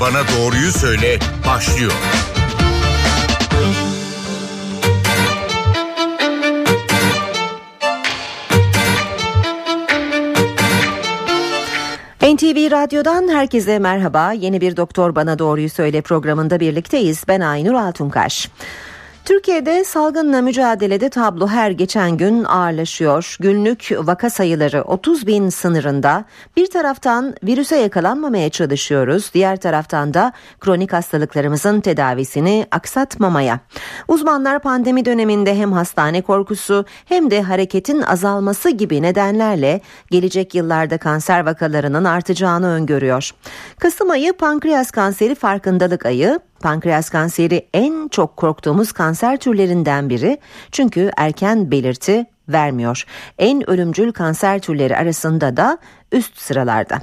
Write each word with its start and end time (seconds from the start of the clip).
Bana 0.00 0.22
Doğruyu 0.28 0.72
Söyle 0.72 1.18
başlıyor. 1.46 1.92
NTV 12.22 12.70
Radyo'dan 12.70 13.28
herkese 13.28 13.78
merhaba. 13.78 14.32
Yeni 14.32 14.60
bir 14.60 14.76
Doktor 14.76 15.14
Bana 15.14 15.38
Doğruyu 15.38 15.70
Söyle 15.70 16.00
programında 16.00 16.60
birlikteyiz. 16.60 17.24
Ben 17.28 17.40
Aynur 17.40 17.74
Altunkaş. 17.74 18.48
Türkiye'de 19.30 19.84
salgınla 19.84 20.42
mücadelede 20.42 21.08
tablo 21.08 21.48
her 21.48 21.70
geçen 21.70 22.16
gün 22.16 22.44
ağırlaşıyor. 22.44 23.36
Günlük 23.40 23.88
vaka 23.98 24.30
sayıları 24.30 24.82
30 24.82 25.26
bin 25.26 25.48
sınırında. 25.48 26.24
Bir 26.56 26.70
taraftan 26.70 27.34
virüse 27.42 27.76
yakalanmamaya 27.76 28.50
çalışıyoruz. 28.50 29.30
Diğer 29.34 29.56
taraftan 29.56 30.14
da 30.14 30.32
kronik 30.60 30.92
hastalıklarımızın 30.92 31.80
tedavisini 31.80 32.66
aksatmamaya. 32.70 33.60
Uzmanlar 34.08 34.58
pandemi 34.58 35.04
döneminde 35.04 35.54
hem 35.54 35.72
hastane 35.72 36.22
korkusu 36.22 36.84
hem 37.04 37.30
de 37.30 37.42
hareketin 37.42 38.02
azalması 38.02 38.70
gibi 38.70 39.02
nedenlerle 39.02 39.80
gelecek 40.10 40.54
yıllarda 40.54 40.98
kanser 40.98 41.46
vakalarının 41.46 42.04
artacağını 42.04 42.66
öngörüyor. 42.68 43.30
Kasım 43.78 44.10
ayı 44.10 44.32
pankreas 44.32 44.90
kanseri 44.90 45.34
farkındalık 45.34 46.06
ayı. 46.06 46.40
Pankreas 46.60 47.10
kanseri 47.10 47.66
en 47.74 48.08
çok 48.08 48.36
korktuğumuz 48.36 48.92
kanser 48.92 49.36
türlerinden 49.36 50.10
biri 50.10 50.38
çünkü 50.72 51.10
erken 51.16 51.70
belirti 51.70 52.26
vermiyor. 52.48 53.04
En 53.38 53.70
ölümcül 53.70 54.12
kanser 54.12 54.58
türleri 54.58 54.96
arasında 54.96 55.56
da 55.56 55.78
üst 56.12 56.38
sıralarda. 56.38 56.98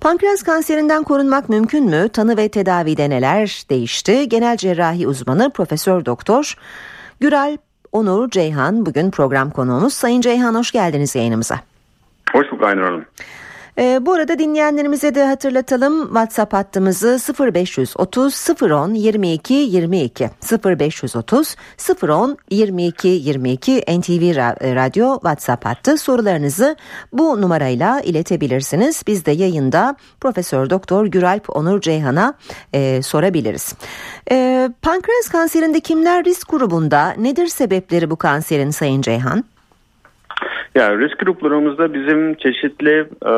Pankreas 0.00 0.42
kanserinden 0.42 1.02
korunmak 1.02 1.48
mümkün 1.48 1.84
mü? 1.84 2.08
Tanı 2.08 2.36
ve 2.36 2.48
tedavide 2.48 3.10
neler 3.10 3.64
değişti? 3.70 4.28
Genel 4.28 4.56
cerrahi 4.56 5.06
uzmanı 5.06 5.50
Profesör 5.50 6.04
Doktor 6.04 6.54
Güral 7.20 7.56
Onur 7.92 8.30
Ceyhan 8.30 8.86
bugün 8.86 9.10
program 9.10 9.50
konuğumuz. 9.50 9.94
Sayın 9.94 10.20
Ceyhan 10.20 10.54
hoş 10.54 10.70
geldiniz 10.70 11.16
yayınımıza. 11.16 11.60
Hoş 12.32 12.52
bulduk 12.52 12.64
Aynur 12.64 12.82
Hanım. 12.82 13.04
E, 13.78 14.06
bu 14.06 14.12
arada 14.12 14.38
dinleyenlerimize 14.38 15.14
de 15.14 15.24
hatırlatalım 15.24 16.04
WhatsApp 16.04 16.52
hattımızı 16.52 17.18
0530 17.54 18.46
010 18.62 18.94
22 18.94 19.54
22 19.54 20.30
0530 20.64 21.56
010 22.02 22.36
22 22.50 23.08
22 23.08 23.76
NTV 23.78 24.36
Radyo 24.76 25.14
WhatsApp 25.14 25.66
hattı 25.66 25.98
sorularınızı 25.98 26.76
bu 27.12 27.40
numarayla 27.40 28.00
iletebilirsiniz. 28.00 29.02
Biz 29.06 29.26
de 29.26 29.30
yayında 29.30 29.96
Profesör 30.20 30.70
Doktor 30.70 31.06
Güralp 31.06 31.56
Onur 31.56 31.80
Ceyhan'a 31.80 32.34
e, 32.72 33.02
sorabiliriz. 33.02 33.74
E, 34.30 34.68
pankreas 34.82 35.28
kanserinde 35.28 35.80
kimler 35.80 36.24
risk 36.24 36.50
grubunda? 36.50 37.14
Nedir 37.18 37.46
sebepleri 37.46 38.10
bu 38.10 38.16
kanserin 38.16 38.70
Sayın 38.70 39.02
Ceyhan? 39.02 39.44
Ya 40.74 40.98
risk 40.98 41.18
gruplarımızda 41.18 41.94
bizim 41.94 42.34
çeşitli 42.34 43.08
e, 43.26 43.32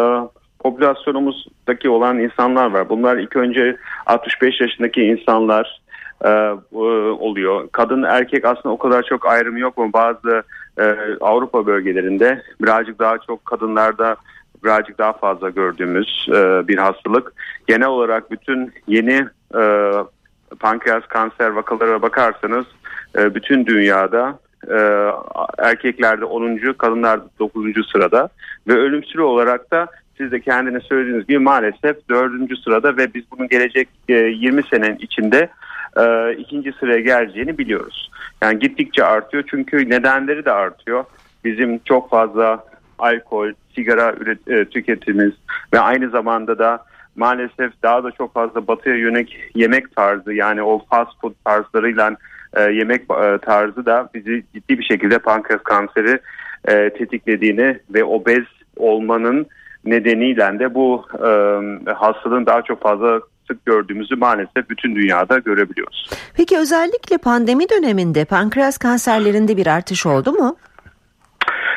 popülasyonumuzdaki 0.59 1.89
olan 1.89 2.19
insanlar 2.19 2.71
var. 2.71 2.89
Bunlar 2.89 3.17
ilk 3.17 3.37
önce 3.37 3.77
65 4.07 4.61
yaşındaki 4.61 5.03
insanlar 5.03 5.81
e, 6.25 6.29
e, 6.29 6.77
oluyor. 7.19 7.69
Kadın 7.73 8.03
erkek 8.03 8.45
aslında 8.45 8.75
o 8.75 8.79
kadar 8.79 9.03
çok 9.03 9.27
ayrım 9.27 9.57
yok 9.57 9.79
mu? 9.79 9.91
Bazı 9.93 10.43
e, 10.79 10.85
Avrupa 11.21 11.67
bölgelerinde 11.67 12.43
birazcık 12.63 12.99
daha 12.99 13.19
çok 13.19 13.45
kadınlarda 13.45 14.17
birazcık 14.65 14.99
daha 14.99 15.13
fazla 15.13 15.51
gördüğümüz 15.51 16.27
e, 16.29 16.69
bir 16.69 16.79
hastalık. 16.79 17.33
Genel 17.67 17.89
olarak 17.89 18.31
bütün 18.31 18.73
yeni 18.87 19.27
e, 19.55 19.93
pankreas 20.61 21.07
kanser 21.07 21.49
vakalara 21.49 22.03
bakarsanız 22.03 22.67
e, 23.19 23.35
bütün 23.35 23.67
dünyada 23.67 24.39
e, 24.71 24.77
erkeklerde 25.59 26.25
10. 26.25 26.75
kadınlarda 26.79 27.25
9. 27.39 27.91
sırada 27.93 28.29
ve 28.69 28.73
ölümsüz 28.73 29.19
olarak 29.19 29.71
da 29.71 29.87
siz 30.19 30.33
de 30.33 30.41
kendine 30.41 30.81
söylediğiniz 30.81 31.27
gibi 31.27 31.39
maalesef 31.39 32.09
4. 32.09 32.59
sırada 32.65 32.97
ve 32.97 33.15
biz 33.15 33.25
bunun 33.31 33.49
gelecek 33.49 33.89
e, 34.09 34.15
20 34.15 34.63
senenin 34.63 34.97
içinde 34.97 35.49
e, 35.97 36.33
ikinci 36.35 36.73
sıraya 36.73 37.01
geleceğini 37.01 37.59
biliyoruz. 37.59 38.11
Yani 38.43 38.59
gittikçe 38.59 39.05
artıyor 39.05 39.45
çünkü 39.51 39.91
nedenleri 39.91 40.45
de 40.45 40.53
artıyor. 40.53 41.05
Bizim 41.45 41.79
çok 41.79 42.11
fazla 42.11 42.65
alkol, 42.99 43.53
sigara 43.75 44.15
e, 44.47 44.65
tüketimiz 44.65 45.33
ve 45.73 45.81
aynı 45.81 46.11
zamanda 46.11 46.59
da 46.59 46.85
maalesef 47.17 47.83
daha 47.83 48.05
da 48.05 48.11
çok 48.11 48.35
fazla 48.35 48.67
batıya 48.67 48.97
yönelik 48.97 49.37
yemek 49.55 49.97
tarzı 49.97 50.33
yani 50.33 50.63
o 50.63 50.85
fast 50.91 51.21
food 51.21 51.35
tarzlarıyla 51.45 52.17
e, 52.57 52.63
yemek 52.63 53.03
e, 53.03 53.39
tarzı 53.39 53.87
da 53.87 54.11
bizi 54.15 54.45
ciddi 54.55 54.79
bir 54.79 54.85
şekilde 54.85 55.19
pankreas 55.19 55.63
kanseri 55.63 56.21
e, 56.69 56.91
tetiklediğini 56.91 57.79
ve 57.91 58.05
obez 58.05 58.45
olmanın 58.77 59.47
nedeniyle 59.85 60.59
de 60.59 60.75
bu 60.75 61.05
e, 61.15 61.91
hastalığın 61.93 62.47
daha 62.47 62.63
çok 62.63 62.83
fazla 62.83 63.21
sık 63.49 63.67
gördüğümüzü 63.67 64.17
maalesef 64.17 64.71
bütün 64.71 64.97
dünyada 64.97 65.39
görebiliyoruz. 65.39 66.11
Peki 66.37 66.59
özellikle 66.59 67.19
pandemi 67.19 67.69
döneminde 67.69 68.25
pankreas 68.25 68.79
kanserlerinde 68.79 69.57
bir 69.57 69.67
artış 69.67 70.07
oldu 70.07 70.33
mu? 70.33 70.57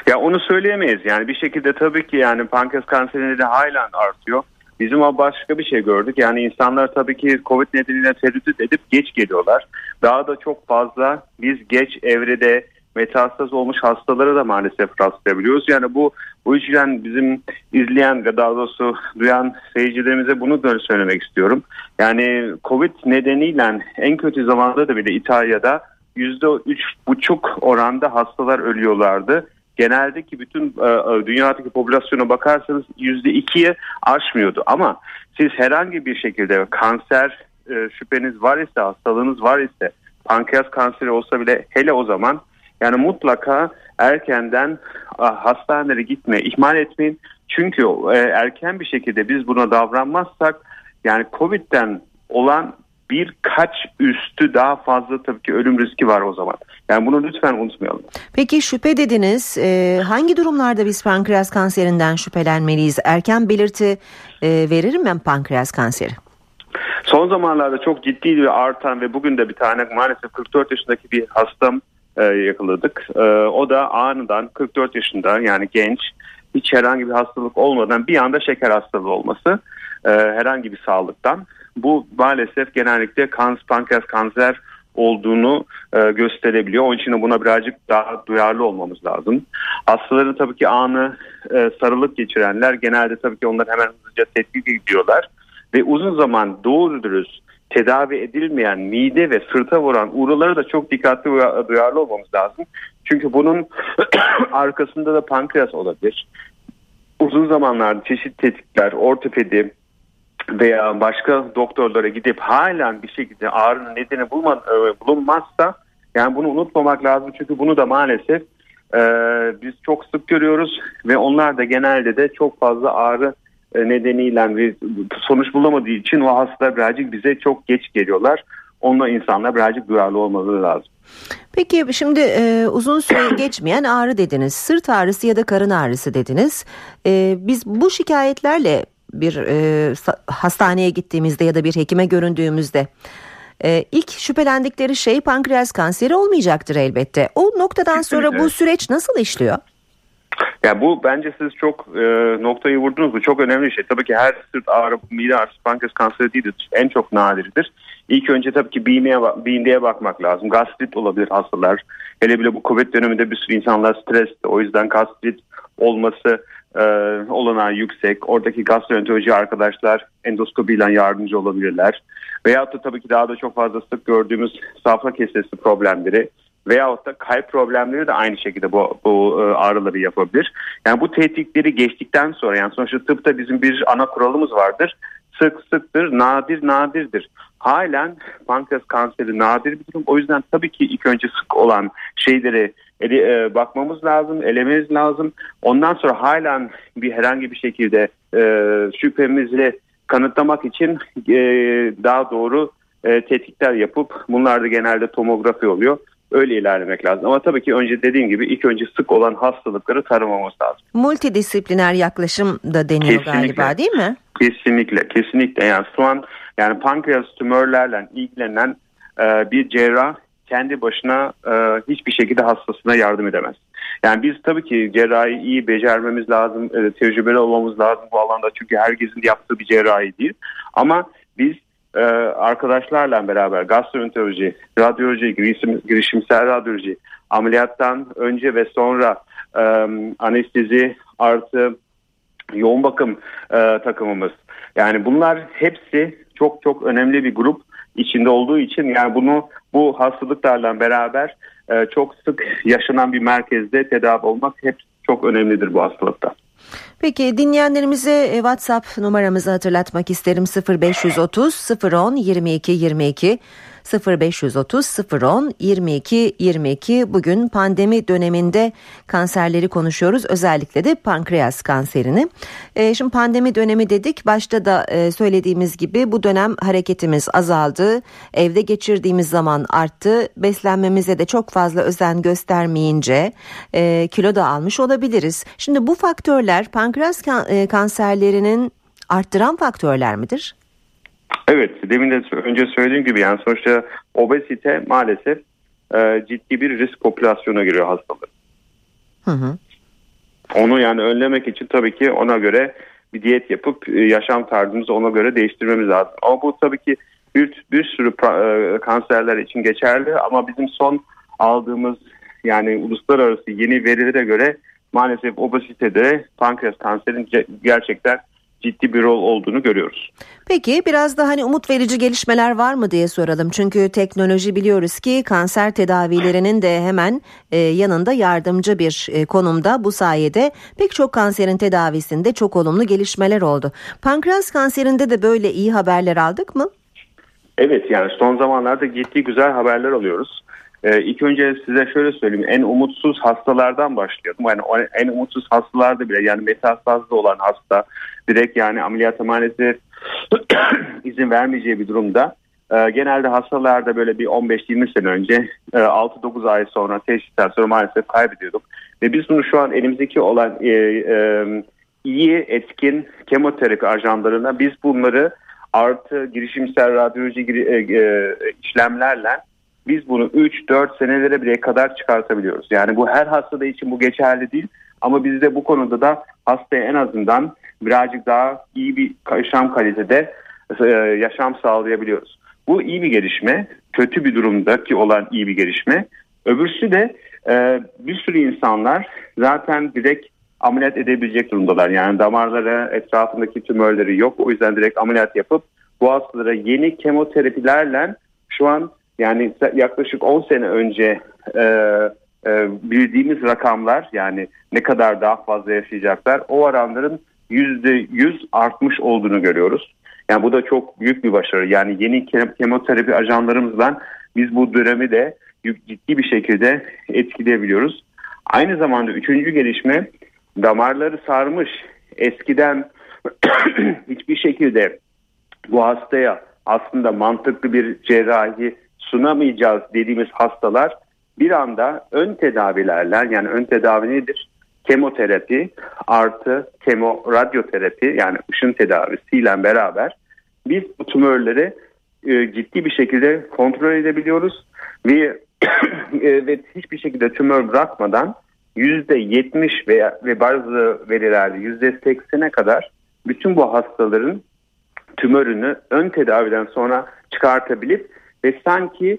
Ya 0.07 0.17
onu 0.17 0.39
söyleyemeyiz. 0.39 1.01
Yani 1.05 1.27
bir 1.27 1.35
şekilde 1.35 1.73
tabii 1.73 2.07
ki 2.07 2.17
yani 2.17 2.47
pankreas 2.47 2.85
kanserleri 2.85 3.37
de 3.37 3.43
halen 3.43 3.89
artıyor. 3.93 4.43
Bizim 4.79 5.01
o 5.01 5.17
başka 5.17 5.57
bir 5.57 5.63
şey 5.63 5.83
gördük. 5.83 6.17
Yani 6.17 6.41
insanlar 6.41 6.93
tabii 6.93 7.17
ki 7.17 7.39
Covid 7.45 7.67
nedeniyle 7.73 8.13
tereddüt 8.13 8.61
edip 8.61 8.81
geç 8.91 9.13
geliyorlar. 9.13 9.67
Daha 10.01 10.27
da 10.27 10.35
çok 10.35 10.67
fazla 10.67 11.23
biz 11.41 11.67
geç 11.67 11.97
evrede 12.03 12.65
metastaz 12.95 13.53
olmuş 13.53 13.77
hastalara 13.81 14.35
da 14.35 14.43
maalesef 14.43 14.89
rastlayabiliyoruz. 15.01 15.65
Yani 15.69 15.93
bu 15.93 16.11
bu 16.45 16.55
yüzden 16.55 17.03
bizim 17.03 17.41
izleyen 17.73 18.25
ve 18.25 18.37
daha 18.37 18.55
doğrusu 18.55 18.95
duyan 19.19 19.55
seyircilerimize 19.73 20.39
bunu 20.39 20.63
da 20.63 20.79
söylemek 20.79 21.23
istiyorum. 21.23 21.63
Yani 21.99 22.51
Covid 22.63 22.91
nedeniyle 23.05 23.79
en 23.97 24.17
kötü 24.17 24.45
zamanda 24.45 24.87
da 24.87 24.95
bile 24.95 25.13
İtalya'da 25.13 25.81
%3,5 26.17 27.59
oranda 27.61 28.15
hastalar 28.15 28.59
ölüyorlardı 28.59 29.47
geneldeki 29.75 30.39
bütün 30.39 30.73
e, 30.81 30.87
e, 30.87 31.25
dünyadaki 31.25 31.69
popülasyona 31.69 32.29
bakarsanız 32.29 32.83
yüzde 32.97 33.29
ikiye 33.29 33.75
aşmıyordu. 34.01 34.63
Ama 34.65 34.99
siz 35.37 35.49
herhangi 35.51 36.05
bir 36.05 36.15
şekilde 36.15 36.65
kanser 36.69 37.45
e, 37.69 37.89
şüpheniz 37.99 38.41
var 38.41 38.57
ise, 38.57 38.81
hastalığınız 38.81 39.41
var 39.41 39.59
ise, 39.59 39.91
pankreas 40.25 40.69
kanseri 40.71 41.11
olsa 41.11 41.39
bile 41.39 41.65
hele 41.69 41.93
o 41.93 42.03
zaman 42.03 42.41
yani 42.81 42.97
mutlaka 42.97 43.69
erkenden 43.97 44.77
hastanelere 45.17 46.01
gitmeye 46.01 46.41
ihmal 46.41 46.75
etmeyin. 46.77 47.19
Çünkü 47.47 47.83
e, 48.13 48.17
erken 48.17 48.79
bir 48.79 48.85
şekilde 48.85 49.29
biz 49.29 49.47
buna 49.47 49.71
davranmazsak 49.71 50.55
yani 51.03 51.25
Covid'den 51.33 52.01
olan 52.29 52.75
birkaç 53.09 53.75
üstü 53.99 54.53
daha 54.53 54.75
fazla 54.75 55.23
tabii 55.23 55.41
ki 55.41 55.53
ölüm 55.53 55.79
riski 55.79 56.07
var 56.07 56.21
o 56.21 56.33
zaman. 56.33 56.55
Yani 56.89 57.05
bunu 57.05 57.23
lütfen 57.23 57.53
unutmayalım. 57.53 58.03
Peki 58.33 58.61
şüphe 58.61 58.97
dediniz. 58.97 59.57
E, 59.57 60.01
hangi 60.07 60.37
durumlarda 60.37 60.85
biz 60.85 61.03
pankreas 61.03 61.49
kanserinden 61.49 62.15
şüphelenmeliyiz? 62.15 62.99
Erken 63.05 63.49
belirti 63.49 63.97
e, 64.41 64.47
verir 64.69 64.97
mi 64.97 65.19
pankreas 65.25 65.71
kanseri? 65.71 66.11
Son 67.03 67.29
zamanlarda 67.29 67.77
çok 67.77 68.03
ciddi 68.03 68.37
bir 68.37 68.63
artan 68.63 69.01
ve 69.01 69.13
bugün 69.13 69.37
de 69.37 69.49
bir 69.49 69.53
tane 69.53 69.83
maalesef 69.95 70.33
44 70.33 70.71
yaşındaki 70.71 71.11
bir 71.11 71.25
hastam 71.29 71.81
e, 72.17 72.23
yakaladık. 72.23 73.07
E, 73.15 73.21
o 73.45 73.69
da 73.69 73.91
anından 73.91 74.47
44 74.53 74.95
yaşında 74.95 75.39
yani 75.39 75.67
genç 75.71 75.99
hiç 76.55 76.73
herhangi 76.73 77.07
bir 77.07 77.13
hastalık 77.13 77.57
olmadan 77.57 78.07
bir 78.07 78.17
anda 78.17 78.39
şeker 78.39 78.71
hastalığı 78.71 79.09
olması 79.09 79.59
e, 80.05 80.09
herhangi 80.09 80.71
bir 80.71 80.79
sağlıktan 80.85 81.45
bu 81.77 82.07
maalesef 82.17 82.73
genellikle 82.73 83.29
kans, 83.29 83.59
pankreas 83.67 84.03
kanser 84.03 84.59
olduğunu 84.95 85.65
e, 85.93 86.11
gösterebiliyor. 86.11 86.83
Onun 86.83 86.97
için 86.97 87.21
buna 87.21 87.41
birazcık 87.41 87.89
daha 87.89 88.23
duyarlı 88.25 88.63
olmamız 88.63 89.05
lazım. 89.05 89.45
Hastaların 89.85 90.35
tabii 90.35 90.55
ki 90.55 90.67
anı 90.67 91.17
e, 91.53 91.71
sarılık 91.81 92.17
geçirenler 92.17 92.73
genelde 92.73 93.15
tabii 93.15 93.39
ki 93.39 93.47
onlar 93.47 93.67
hemen 93.67 93.87
hızlıca 93.87 94.25
tetkik 94.35 94.67
ediyorlar. 94.67 95.29
Ve 95.73 95.83
uzun 95.83 96.15
zaman 96.15 96.57
doğru 96.63 97.03
dürüst 97.03 97.39
tedavi 97.69 98.17
edilmeyen 98.17 98.79
mide 98.79 99.29
ve 99.29 99.41
sırta 99.51 99.81
vuran 99.81 100.09
uğraları 100.13 100.55
da 100.55 100.63
çok 100.63 100.91
dikkatli 100.91 101.29
duyarlı 101.67 101.99
olmamız 101.99 102.33
lazım. 102.33 102.65
Çünkü 103.05 103.33
bunun 103.33 103.67
arkasında 104.51 105.13
da 105.13 105.25
pankreas 105.25 105.73
olabilir. 105.73 106.27
Uzun 107.19 107.47
zamanlarda 107.47 108.03
çeşitli 108.03 108.51
tetikler, 108.51 108.91
ortopedi, 108.91 109.73
veya 110.49 110.99
başka 110.99 111.45
doktorlara 111.55 112.07
gidip 112.07 112.39
halen 112.39 113.01
bir 113.01 113.07
şekilde 113.07 113.49
ağrının 113.49 113.95
nedeni 113.95 114.21
e, 114.21 114.27
bulunmazsa 115.07 115.73
yani 116.15 116.35
bunu 116.35 116.47
unutmamak 116.47 117.03
lazım 117.03 117.31
çünkü 117.37 117.57
bunu 117.57 117.77
da 117.77 117.85
maalesef 117.85 118.41
e, 118.93 119.01
biz 119.61 119.73
çok 119.85 120.05
sık 120.05 120.27
görüyoruz 120.27 120.79
ve 121.05 121.17
onlar 121.17 121.57
da 121.57 121.63
genelde 121.63 122.17
de 122.17 122.27
çok 122.33 122.59
fazla 122.59 122.93
ağrı 122.93 123.33
e, 123.75 123.89
nedeniyle 123.89 124.55
bir 124.57 124.75
sonuç 125.27 125.53
bulamadığı 125.53 125.89
için 125.89 126.19
o 126.19 126.35
hastalar 126.35 126.75
birazcık 126.75 127.11
bize 127.11 127.39
çok 127.39 127.67
geç 127.67 127.93
geliyorlar. 127.93 128.43
Onunla 128.81 129.09
insanlar 129.09 129.55
birazcık 129.55 129.89
duyarlı 129.89 130.17
olmaları 130.17 130.63
lazım. 130.63 130.87
Peki 131.53 131.93
şimdi 131.93 132.19
e, 132.19 132.67
uzun 132.67 132.99
süre 132.99 133.29
geçmeyen 133.37 133.83
ağrı 133.83 134.17
dediniz. 134.17 134.53
Sırt 134.53 134.89
ağrısı 134.89 135.27
ya 135.27 135.35
da 135.35 135.43
karın 135.43 135.69
ağrısı 135.69 136.13
dediniz. 136.13 136.65
E, 137.05 137.35
biz 137.37 137.65
bu 137.65 137.89
şikayetlerle 137.89 138.85
bir 139.13 139.37
e, 139.37 139.93
hastaneye 140.27 140.89
gittiğimizde 140.89 141.43
ya 141.43 141.55
da 141.55 141.63
bir 141.63 141.75
hekime 141.75 142.05
göründüğümüzde 142.05 142.87
e, 143.63 143.85
ilk 143.91 144.11
şüphelendikleri 144.11 144.95
şey 144.95 145.21
pankreas 145.21 145.71
kanseri 145.71 146.15
olmayacaktır 146.15 146.75
elbette. 146.75 147.29
O 147.35 147.51
noktadan 147.59 147.97
Kesinlikle. 147.97 148.27
sonra 148.27 148.43
bu 148.43 148.49
süreç 148.49 148.89
nasıl 148.89 149.19
işliyor? 149.19 149.57
Ya 150.63 150.81
bu 150.81 151.03
bence 151.03 151.33
siz 151.37 151.51
çok 151.55 151.87
e, 151.95 152.01
noktayı 152.43 152.77
vurdunuz. 152.77 153.13
Bu 153.13 153.21
çok 153.21 153.39
önemli 153.39 153.65
bir 153.65 153.71
şey. 153.71 153.83
Tabii 153.89 154.03
ki 154.03 154.15
her 154.15 154.35
sırt 154.51 154.69
ağrı, 154.69 154.97
mide 155.11 155.35
ağrısı, 155.35 155.63
pankreas 155.63 155.93
kanseri 155.93 156.33
değildir. 156.33 156.69
En 156.71 156.87
çok 156.87 157.11
nadirdir. 157.11 157.71
İlk 158.09 158.29
önce 158.29 158.51
tabii 158.51 158.69
ki 158.69 158.85
BMI'ye, 158.85 159.21
BMI'ye 159.21 159.81
bakmak 159.81 160.23
lazım. 160.23 160.49
Gastrit 160.49 160.97
olabilir 160.97 161.27
hastalar. 161.29 161.81
Hele 162.19 162.39
bile 162.39 162.53
bu 162.53 162.61
Covid 162.65 162.93
döneminde 162.93 163.31
bir 163.31 163.35
sürü 163.35 163.55
insanlar 163.55 163.93
stresli. 163.93 164.47
O 164.47 164.61
yüzden 164.61 164.89
gastrit 164.89 165.39
olması 165.77 166.45
e, 166.75 166.81
olanağı 167.29 167.73
yüksek. 167.73 168.29
Oradaki 168.29 168.63
gastroenteroloji 168.63 169.33
arkadaşlar 169.33 170.05
endoskopiyle 170.23 170.93
yardımcı 170.93 171.39
olabilirler. 171.39 172.03
Veyahut 172.45 172.73
da 172.73 172.81
tabii 172.81 173.01
ki 173.01 173.09
daha 173.09 173.29
da 173.29 173.35
çok 173.35 173.55
fazla 173.55 173.81
sık 173.81 174.05
gördüğümüz 174.05 174.59
safra 174.83 175.11
kesesi 175.11 175.55
problemleri 175.63 176.29
veyahut 176.67 177.05
da 177.05 177.13
kalp 177.13 177.51
problemleri 177.51 178.07
de 178.07 178.13
aynı 178.13 178.37
şekilde 178.37 178.71
bu, 178.71 178.99
bu 179.05 179.41
e, 179.41 179.43
ağrıları 179.43 179.99
yapabilir. 179.99 180.53
Yani 180.87 181.01
bu 181.01 181.11
tetkikleri 181.11 181.75
geçtikten 181.75 182.31
sonra 182.31 182.57
yani 182.57 182.73
sonuçta 182.75 182.99
tıpta 182.99 183.37
bizim 183.37 183.61
bir 183.61 183.91
ana 183.91 184.05
kuralımız 184.05 184.51
vardır. 184.51 184.97
Sık 185.41 185.57
sıktır, 185.73 186.17
nadir 186.17 186.67
nadirdir. 186.67 187.29
Halen 187.59 188.17
pankreas 188.47 188.83
kanseri 188.87 189.39
nadir 189.39 189.71
bir 189.71 189.85
durum. 189.93 190.03
O 190.05 190.17
yüzden 190.17 190.43
tabii 190.51 190.71
ki 190.71 190.85
ilk 190.85 191.05
önce 191.05 191.27
sık 191.27 191.57
olan 191.57 191.89
şeyleri 192.15 192.73
ele, 193.01 193.45
e, 193.45 193.55
bakmamız 193.55 194.03
lazım, 194.03 194.43
elememiz 194.43 194.91
lazım. 194.91 195.33
Ondan 195.61 195.93
sonra 195.93 196.21
halen 196.21 196.69
bir 196.97 197.11
herhangi 197.11 197.51
bir 197.51 197.57
şekilde 197.57 198.07
e, 198.35 198.41
şüphemizi 199.01 199.79
kanıtlamak 200.07 200.65
için 200.65 200.99
e, 201.29 201.37
daha 202.03 202.31
doğru 202.31 202.71
e, 203.03 203.21
tetkikler 203.21 203.73
yapıp 203.73 204.25
bunlar 204.29 204.61
da 204.61 204.67
genelde 204.67 205.07
tomografi 205.07 205.67
oluyor. 205.67 205.97
Öyle 206.31 206.57
ilerlemek 206.57 207.05
lazım. 207.05 207.25
Ama 207.25 207.39
tabii 207.39 207.61
ki 207.61 207.75
önce 207.75 208.01
dediğim 208.01 208.29
gibi 208.29 208.45
ilk 208.45 208.65
önce 208.65 208.85
sık 208.97 209.11
olan 209.11 209.33
hastalıkları 209.33 210.03
taramamız 210.03 210.53
lazım. 210.61 210.81
Multidisipliner 210.93 211.93
yaklaşım 211.93 212.59
da 212.73 212.89
deniyor 212.89 213.23
kesinlikle, 213.23 213.31
galiba 213.31 213.77
değil 213.77 213.91
mi? 213.91 214.15
Kesinlikle, 214.41 215.07
kesinlikle. 215.07 215.65
Yani 215.65 215.85
şu 215.95 216.03
an 216.03 216.23
yani 216.57 216.79
pankreas 216.79 217.25
tümörlerle 217.39 218.07
ilgilenen 218.13 218.75
e, 219.19 219.51
bir 219.51 219.69
cerrah 219.69 220.15
kendi 220.47 220.81
başına 220.81 221.33
e, 221.47 221.81
hiçbir 221.89 222.11
şekilde 222.11 222.43
hastasına 222.43 222.95
yardım 222.95 223.27
edemez. 223.27 223.55
Yani 224.03 224.23
biz 224.23 224.35
tabii 224.43 224.63
ki 224.63 224.91
cerrahi 224.95 225.33
iyi 225.33 225.67
becermemiz 225.67 226.29
lazım, 226.29 226.65
e, 226.65 226.91
tecrübeli 226.91 227.37
olmamız 227.37 227.79
lazım 227.79 228.05
bu 228.11 228.19
alanda 228.19 228.47
çünkü 228.53 228.77
herkesin 228.77 229.21
yaptığı 229.23 229.59
bir 229.59 229.65
cerrahi 229.65 230.17
değil. 230.17 230.33
Ama 230.73 231.05
biz 231.37 231.55
e, 231.95 232.03
arkadaşlarla 232.35 233.27
beraber 233.27 233.63
gastroenteroloji, 233.63 234.55
radyoloji, 234.79 235.35
girişim, 235.35 235.81
girişimsel 235.87 236.45
radyoloji, 236.45 236.97
ameliyattan 237.29 238.07
önce 238.15 238.55
ve 238.55 238.65
sonra 238.65 239.17
e, 239.57 239.87
anestezi 240.19 240.95
artı 241.19 241.77
yoğun 242.53 242.83
bakım 242.83 243.19
e, 243.51 243.79
takımımız. 243.83 244.31
Yani 244.75 245.05
bunlar 245.05 245.39
hepsi 245.53 246.25
çok 246.35 246.61
çok 246.61 246.83
önemli 246.83 247.23
bir 247.23 247.35
grup 247.35 247.61
içinde 247.95 248.29
olduğu 248.29 248.59
için 248.59 248.83
yani 248.83 249.15
bunu 249.15 249.49
bu 249.73 249.99
hastalıklarla 249.99 250.79
beraber 250.79 251.35
e, 251.69 251.85
çok 251.95 252.15
sık 252.25 252.43
yaşanan 252.65 253.13
bir 253.13 253.19
merkezde 253.19 253.89
tedavi 253.89 254.25
olmak 254.25 254.53
hep 254.63 254.75
çok 255.03 255.23
önemlidir 255.23 255.73
bu 255.73 255.81
hastalıkta. 255.81 256.35
Peki 256.99 257.37
dinleyenlerimize 257.37 258.25
e, 258.25 258.35
WhatsApp 258.35 258.97
numaramızı 258.97 259.51
hatırlatmak 259.51 260.09
isterim 260.09 260.43
0530 260.81 261.71
010 261.93 262.15
22 262.15 262.71
22 262.71 263.39
0530 263.85 264.97
010 265.23 265.51
22 265.59 266.35
22 266.39 267.13
bugün 267.13 267.47
pandemi 267.47 268.07
döneminde 268.07 268.71
kanserleri 269.07 269.67
konuşuyoruz 269.67 270.25
özellikle 270.25 270.83
de 270.83 270.95
pankreas 270.95 271.61
kanserini. 271.61 272.29
E, 272.75 272.93
şimdi 272.93 273.11
pandemi 273.11 273.55
dönemi 273.55 273.89
dedik 273.89 274.25
başta 274.25 274.65
da 274.65 274.83
e, 274.83 275.11
söylediğimiz 275.11 275.77
gibi 275.77 276.11
bu 276.11 276.23
dönem 276.23 276.55
hareketimiz 276.61 277.27
azaldı 277.33 278.01
evde 278.33 278.61
geçirdiğimiz 278.61 279.29
zaman 279.29 279.65
arttı 279.69 280.29
beslenmemize 280.37 281.19
de 281.19 281.25
çok 281.25 281.49
fazla 281.49 281.81
özen 281.81 282.21
göstermeyince 282.21 283.33
e, 283.73 284.07
kilo 284.11 284.35
da 284.35 284.45
almış 284.47 284.79
olabiliriz. 284.79 285.45
Şimdi 285.57 285.87
bu 285.87 285.95
faktörler 285.95 286.67
pankreas 286.71 287.21
kan- 287.21 287.45
e, 287.49 287.67
kanserlerinin 287.67 288.71
arttıran 289.09 289.55
faktörler 289.55 290.15
midir? 290.15 290.55
Evet 291.47 291.89
demin 291.89 292.11
de 292.11 292.23
önce 292.31 292.65
söylediğim 292.65 293.05
gibi 293.05 293.19
yani 293.19 293.39
sonuçta 293.45 293.83
obezite 294.13 294.83
maalesef 294.87 295.37
e, 295.95 296.25
ciddi 296.29 296.61
bir 296.61 296.79
risk 296.79 296.99
popülasyona 296.99 297.63
giriyor 297.63 297.87
hastalığı. 297.87 298.27
Hı 299.25 299.31
hı. 299.31 299.57
Onu 300.55 300.79
yani 300.79 301.01
önlemek 301.01 301.47
için 301.47 301.65
tabii 301.65 301.95
ki 301.95 302.11
ona 302.11 302.37
göre 302.37 302.75
bir 303.13 303.21
diyet 303.21 303.51
yapıp 303.51 303.89
e, 303.89 304.01
yaşam 304.01 304.47
tarzımızı 304.47 304.93
ona 304.93 305.09
göre 305.09 305.35
değiştirmemiz 305.35 305.89
lazım. 305.89 306.13
Ama 306.21 306.41
bu 306.41 306.57
tabii 306.61 306.77
ki 306.77 306.95
bir, 307.35 307.65
bir 307.71 307.83
sürü 307.83 308.09
e, 308.09 308.77
kanserler 308.79 309.37
için 309.37 309.63
geçerli 309.63 310.15
ama 310.15 310.47
bizim 310.47 310.69
son 310.69 311.05
aldığımız 311.39 311.97
yani 312.43 312.77
uluslararası 312.77 313.51
yeni 313.51 313.83
verilere 313.83 314.23
göre 314.23 314.57
maalesef 314.93 315.39
obezitede 315.39 316.25
pankreas 316.37 316.77
kanserin 316.77 317.29
gerçekten 317.63 318.19
ciddi 318.65 318.93
bir 318.93 319.03
rol 319.03 319.21
olduğunu 319.23 319.63
görüyoruz. 319.63 320.11
Peki 320.47 320.81
biraz 320.85 321.17
da 321.17 321.27
hani 321.27 321.45
umut 321.45 321.69
verici 321.69 321.97
gelişmeler 321.97 322.55
var 322.55 322.73
mı 322.73 322.91
diye 322.91 323.07
soralım. 323.07 323.49
Çünkü 323.49 323.89
teknoloji 323.89 324.55
biliyoruz 324.55 324.99
ki 324.99 325.23
kanser 325.25 325.71
tedavilerinin 325.71 326.61
de 326.61 326.81
hemen 326.81 327.21
e, 327.51 327.57
yanında 327.57 328.13
yardımcı 328.13 328.79
bir 328.79 329.07
e, 329.11 329.25
konumda. 329.25 329.83
Bu 329.83 329.91
sayede 329.91 330.51
pek 330.77 330.91
çok 330.91 331.11
kanserin 331.11 331.57
tedavisinde 331.57 332.33
çok 332.33 332.55
olumlu 332.55 332.83
gelişmeler 332.83 333.41
oldu. 333.41 333.71
Pankreas 334.01 334.51
kanserinde 334.51 335.09
de 335.09 335.21
böyle 335.21 335.51
iyi 335.51 335.73
haberler 335.73 336.17
aldık 336.17 336.55
mı? 336.55 336.69
Evet 337.57 337.91
yani 337.91 338.11
son 338.19 338.37
zamanlarda 338.37 338.93
ciddi 338.93 339.23
güzel 339.23 339.51
haberler 339.51 339.91
alıyoruz. 339.91 340.41
Ee, 340.85 341.01
ilk 341.01 341.21
önce 341.21 341.55
size 341.65 341.87
şöyle 341.93 342.11
söyleyeyim. 342.11 342.45
En 342.49 342.61
umutsuz 342.61 343.19
hastalardan 343.19 343.95
başlayalım. 343.95 344.45
Yani 344.47 344.87
en 344.93 345.07
umutsuz 345.07 345.47
hastalarda 345.49 346.09
bile 346.09 346.23
yani 346.23 346.41
metastazlı 346.41 347.15
olan 347.15 347.37
hasta 347.39 347.83
direkt 348.29 348.57
yani 348.57 348.83
ameliyata 348.83 349.23
maalesef 349.23 349.77
izin 351.03 351.29
vermeyeceği 351.29 351.79
bir 351.79 351.87
durumda. 351.87 352.35
E, 352.71 352.89
genelde 352.89 353.27
hastalarda 353.27 353.95
böyle 353.95 354.19
bir 354.19 354.25
15-20 354.25 354.99
sene 354.99 355.07
önce 355.07 355.49
e, 355.73 355.77
6-9 355.77 356.49
ay 356.49 356.65
sonra 356.65 356.99
teşhisten 356.99 357.47
sonra 357.47 357.67
maalesef 357.67 358.07
kaybediyorduk. 358.07 358.61
Ve 359.01 359.13
biz 359.13 359.29
bunu 359.29 359.43
şu 359.43 359.59
an 359.59 359.71
elimizdeki 359.71 360.21
olan 360.21 360.57
e, 360.61 360.69
e, 360.69 361.45
iyi 362.03 362.45
etkin 362.47 363.07
kemoterapi 363.27 363.87
ajanlarına 363.87 364.59
biz 364.59 364.71
bunları 364.83 365.31
artı 365.73 366.25
girişimsel 366.25 366.93
radyoloji 366.93 367.41
e, 367.41 367.97
e, 367.97 368.35
işlemlerle 368.63 369.29
biz 369.87 370.09
bunu 370.09 370.25
3-4 370.25 370.97
senelere 370.97 371.41
bile 371.41 371.59
kadar 371.61 371.95
çıkartabiliyoruz. 371.95 372.67
Yani 372.69 372.95
bu 372.95 373.07
her 373.07 373.27
hastada 373.27 373.65
için 373.65 373.91
bu 373.91 373.99
geçerli 373.99 374.51
değil 374.51 374.67
ama 375.01 375.23
biz 375.23 375.41
de 375.41 375.55
bu 375.55 375.63
konuda 375.63 376.01
da 376.01 376.23
hastaya 376.45 376.83
en 376.83 376.95
azından 376.95 377.55
birazcık 377.81 378.25
daha 378.25 378.65
iyi 378.75 378.97
bir 378.97 379.11
yaşam 379.31 379.73
kalitede 379.73 380.33
e, 380.79 380.85
yaşam 381.19 381.55
sağlayabiliyoruz. 381.61 382.39
Bu 382.67 382.81
iyi 382.81 383.01
bir 383.01 383.07
gelişme, 383.07 383.67
kötü 383.93 384.25
bir 384.25 384.35
durumdaki 384.35 384.95
olan 384.95 385.27
iyi 385.31 385.47
bir 385.47 385.57
gelişme. 385.57 386.05
Öbürsü 386.45 386.91
de 386.91 387.15
e, 387.49 387.81
bir 387.99 388.15
sürü 388.15 388.37
insanlar 388.37 389.07
zaten 389.37 389.93
direkt 389.93 390.27
ameliyat 390.59 390.97
edebilecek 390.97 391.51
durumdalar. 391.51 391.89
Yani 391.89 392.19
damarlara 392.19 392.89
etrafındaki 392.89 393.61
tümörleri 393.61 394.17
yok. 394.17 394.39
O 394.39 394.51
yüzden 394.51 394.75
direkt 394.75 394.97
ameliyat 394.97 395.35
yapıp 395.35 395.63
bu 396.01 396.11
hastalara 396.11 396.53
yeni 396.53 396.97
kemoterapilerle 396.97 398.15
şu 398.49 398.67
an 398.67 398.91
yani 399.19 399.53
yaklaşık 399.73 400.23
10 400.23 400.41
sene 400.41 400.67
önce 400.67 401.19
e, 401.55 401.63
e, 402.47 402.67
bildiğimiz 402.83 403.41
rakamlar 403.41 404.09
yani 404.13 404.47
ne 404.73 404.83
kadar 404.83 405.21
daha 405.21 405.43
fazla 405.43 405.73
yaşayacaklar 405.73 406.41
o 406.47 406.61
oranların 406.61 407.19
%100 407.51 408.47
artmış 408.51 408.99
olduğunu 408.99 409.41
görüyoruz. 409.41 409.95
Yani 410.29 410.43
bu 410.43 410.51
da 410.51 410.61
çok 410.61 410.99
büyük 410.99 411.23
bir 411.23 411.33
başarı. 411.33 411.67
Yani 411.67 412.03
yeni 412.03 412.25
kemoterapi 412.59 413.15
ajanlarımızla 413.15 414.01
biz 414.35 414.55
bu 414.55 414.73
dönemi 414.73 415.11
de 415.11 415.37
ciddi 415.65 416.17
bir 416.17 416.23
şekilde 416.23 416.85
etkileyebiliyoruz. 417.09 418.03
Aynı 418.45 418.77
zamanda 418.77 419.11
üçüncü 419.11 419.49
gelişme 419.49 420.07
damarları 420.61 421.19
sarmış 421.27 421.69
eskiden 422.17 422.89
hiçbir 424.09 424.35
şekilde 424.35 424.99
bu 425.69 425.83
hastaya 425.83 426.41
aslında 426.65 427.11
mantıklı 427.11 427.73
bir 427.73 428.03
cerrahi 428.03 428.75
sunamayacağız 429.11 429.81
dediğimiz 429.93 430.27
hastalar 430.31 430.93
bir 431.39 431.51
anda 431.51 432.07
ön 432.11 432.33
tedavilerle 432.33 433.15
yani 433.15 433.47
ön 433.47 433.63
tedavi 433.63 434.09
nedir? 434.09 434.49
Kemoterapi 434.83 435.69
artı 436.07 436.69
kemo 436.85 437.23
radyoterapi 437.31 438.15
yani 438.19 438.37
ışın 438.51 438.73
tedavisiyle 438.73 439.63
beraber 439.63 440.15
biz 440.67 440.83
bu 440.99 441.05
tümörleri 441.05 441.73
e, 442.25 442.53
ciddi 442.53 442.85
bir 442.85 442.91
şekilde 442.91 443.47
kontrol 443.49 443.93
edebiliyoruz 443.93 444.65
ve 445.05 445.15
e, 446.21 446.47
ve 446.47 446.59
hiçbir 446.75 446.97
şekilde 446.97 447.33
tümör 447.33 447.67
bırakmadan 447.67 448.35
yüzde 448.75 449.17
70 449.17 449.87
veya 449.87 450.19
ve 450.23 450.39
bazı 450.39 451.09
verilerde 451.09 451.57
yüzde 451.57 451.89
80'e 451.89 452.49
kadar 452.49 452.91
bütün 453.27 453.55
bu 453.55 453.73
hastaların 453.73 454.41
tümörünü 455.17 455.75
ön 455.89 456.09
tedaviden 456.09 456.65
sonra 456.65 457.05
çıkartabilip 457.31 458.09
ve 458.45 458.59
sanki 458.65 459.17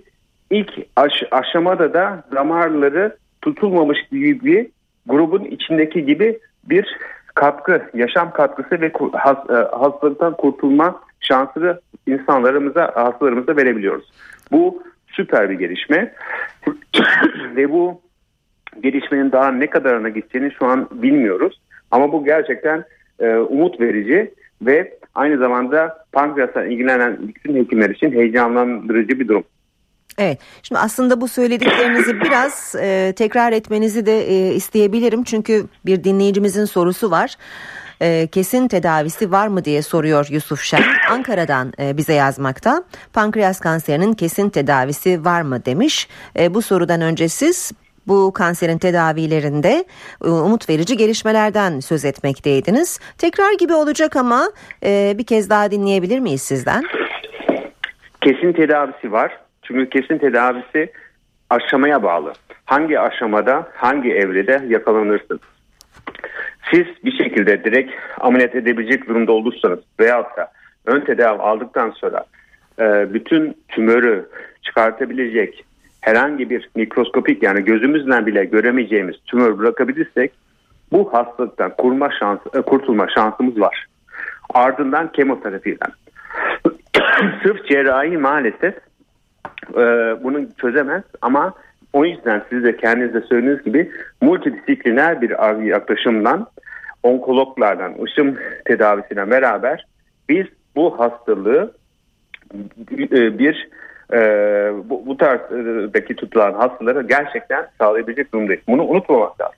ilk 0.50 0.72
aş 0.96 1.12
aşamada 1.30 1.94
da 1.94 2.24
damarları 2.34 3.16
tutulmamış 3.42 3.98
gibi 4.12 4.44
bir 4.44 4.66
grubun 5.06 5.44
içindeki 5.44 6.06
gibi 6.06 6.38
bir 6.64 6.96
katkı, 7.34 7.82
yaşam 7.94 8.32
katkısı 8.32 8.80
ve 8.80 8.86
e, 8.86 9.52
hastalıktan 9.54 10.36
kurtulma 10.36 11.00
şansını 11.20 11.80
insanlarımıza, 12.06 12.92
hastalarımıza 12.94 13.56
verebiliyoruz. 13.56 14.10
Bu 14.52 14.82
süper 15.08 15.50
bir 15.50 15.58
gelişme 15.58 16.14
ve 17.56 17.70
bu 17.70 18.00
gelişmenin 18.80 19.32
daha 19.32 19.52
ne 19.52 19.66
kadarına 19.66 20.08
gideceğini 20.08 20.52
şu 20.58 20.66
an 20.66 20.88
bilmiyoruz. 20.92 21.60
Ama 21.90 22.12
bu 22.12 22.24
gerçekten 22.24 22.84
e, 23.20 23.36
umut 23.36 23.80
verici 23.80 24.34
ve 24.62 24.98
aynı 25.14 25.38
zamanda 25.38 26.04
pankreasla 26.12 26.64
ilgilenen 26.64 27.18
bütün 27.28 27.56
hekimler 27.56 27.90
için 27.90 28.12
heyecanlandırıcı 28.12 29.20
bir 29.20 29.28
durum. 29.28 29.44
Evet. 30.18 30.38
Şimdi 30.62 30.78
aslında 30.78 31.20
bu 31.20 31.28
söylediklerinizi 31.28 32.20
biraz 32.20 32.74
e, 32.80 33.12
tekrar 33.16 33.52
etmenizi 33.52 34.06
de 34.06 34.30
e, 34.30 34.54
isteyebilirim. 34.54 35.24
Çünkü 35.24 35.66
bir 35.86 36.04
dinleyicimizin 36.04 36.64
sorusu 36.64 37.10
var. 37.10 37.34
E, 38.00 38.26
kesin 38.26 38.68
tedavisi 38.68 39.30
var 39.30 39.48
mı 39.48 39.64
diye 39.64 39.82
soruyor 39.82 40.26
Yusuf 40.30 40.62
Şen. 40.62 40.82
Ankara'dan 41.10 41.72
e, 41.80 41.96
bize 41.96 42.12
yazmakta. 42.12 42.84
Pankreas 43.12 43.60
kanserinin 43.60 44.12
kesin 44.12 44.48
tedavisi 44.48 45.24
var 45.24 45.42
mı 45.42 45.64
demiş. 45.64 46.08
E, 46.38 46.54
bu 46.54 46.62
sorudan 46.62 47.00
önce 47.00 47.28
siz 47.28 47.72
bu 48.08 48.32
kanserin 48.32 48.78
tedavilerinde 48.78 49.84
e, 50.24 50.28
umut 50.28 50.68
verici 50.68 50.96
gelişmelerden 50.96 51.80
söz 51.80 52.04
etmekteydiniz. 52.04 53.00
Tekrar 53.18 53.52
gibi 53.58 53.74
olacak 53.74 54.16
ama 54.16 54.50
e, 54.84 55.14
bir 55.18 55.26
kez 55.26 55.50
daha 55.50 55.70
dinleyebilir 55.70 56.18
miyiz 56.18 56.42
sizden? 56.42 56.84
Kesin 58.20 58.52
tedavisi 58.52 59.12
var. 59.12 59.38
Çünkü 59.62 59.90
kesin 59.90 60.18
tedavisi 60.18 60.92
aşamaya 61.50 62.02
bağlı. 62.02 62.32
Hangi 62.64 63.00
aşamada, 63.00 63.68
hangi 63.74 64.12
evrede 64.12 64.62
yakalanırsınız? 64.68 65.40
Siz 66.70 66.86
bir 67.04 67.12
şekilde 67.12 67.64
direkt 67.64 67.92
ameliyat 68.20 68.54
edebilecek 68.54 69.08
durumda 69.08 69.32
olursanız 69.32 69.78
veyahut 70.00 70.36
da 70.36 70.52
ön 70.86 71.00
tedavi 71.00 71.42
aldıktan 71.42 71.90
sonra 71.90 72.24
e, 72.78 73.14
bütün 73.14 73.56
tümörü 73.68 74.28
çıkartabilecek 74.62 75.64
herhangi 76.00 76.50
bir 76.50 76.70
mikroskopik 76.74 77.42
yani 77.42 77.64
gözümüzle 77.64 78.26
bile 78.26 78.44
göremeyeceğimiz 78.44 79.16
tümör 79.26 79.58
bırakabilirsek 79.58 80.32
bu 80.92 81.14
hastalıktan 81.14 81.72
kurma 81.78 82.10
şans, 82.20 82.38
e, 82.54 82.60
kurtulma 82.60 83.06
şansımız 83.14 83.60
var. 83.60 83.86
Ardından 84.54 85.12
kemoterapiden. 85.12 85.90
Sırf 87.42 87.66
cerrahi 87.66 88.18
maalesef 88.18 88.74
e, 89.70 89.82
bunu 90.22 90.46
çözemez 90.60 91.02
ama 91.22 91.54
o 91.92 92.04
yüzden 92.04 92.42
siz 92.50 92.64
de 92.64 92.76
kendiniz 92.76 93.14
de 93.14 93.20
söylediğiniz 93.20 93.64
gibi 93.64 93.90
multidisipliner 94.20 95.22
bir 95.22 95.30
yaklaşımdan 95.64 96.46
onkologlardan, 97.02 97.94
ışım 98.02 98.36
tedavisiyle 98.64 99.30
beraber 99.30 99.86
biz 100.28 100.46
bu 100.76 101.00
hastalığı 101.00 101.72
e, 102.92 103.38
bir 103.38 103.68
e, 104.12 104.18
bu, 104.84 105.06
bu 105.06 105.16
tarzdaki 105.16 106.16
tutulan 106.16 106.52
hastaları 106.52 107.02
gerçekten 107.02 107.68
sağlayabilecek 107.78 108.32
durumdayız. 108.32 108.62
Bunu 108.68 108.84
unutmamak 108.84 109.40
lazım. 109.40 109.56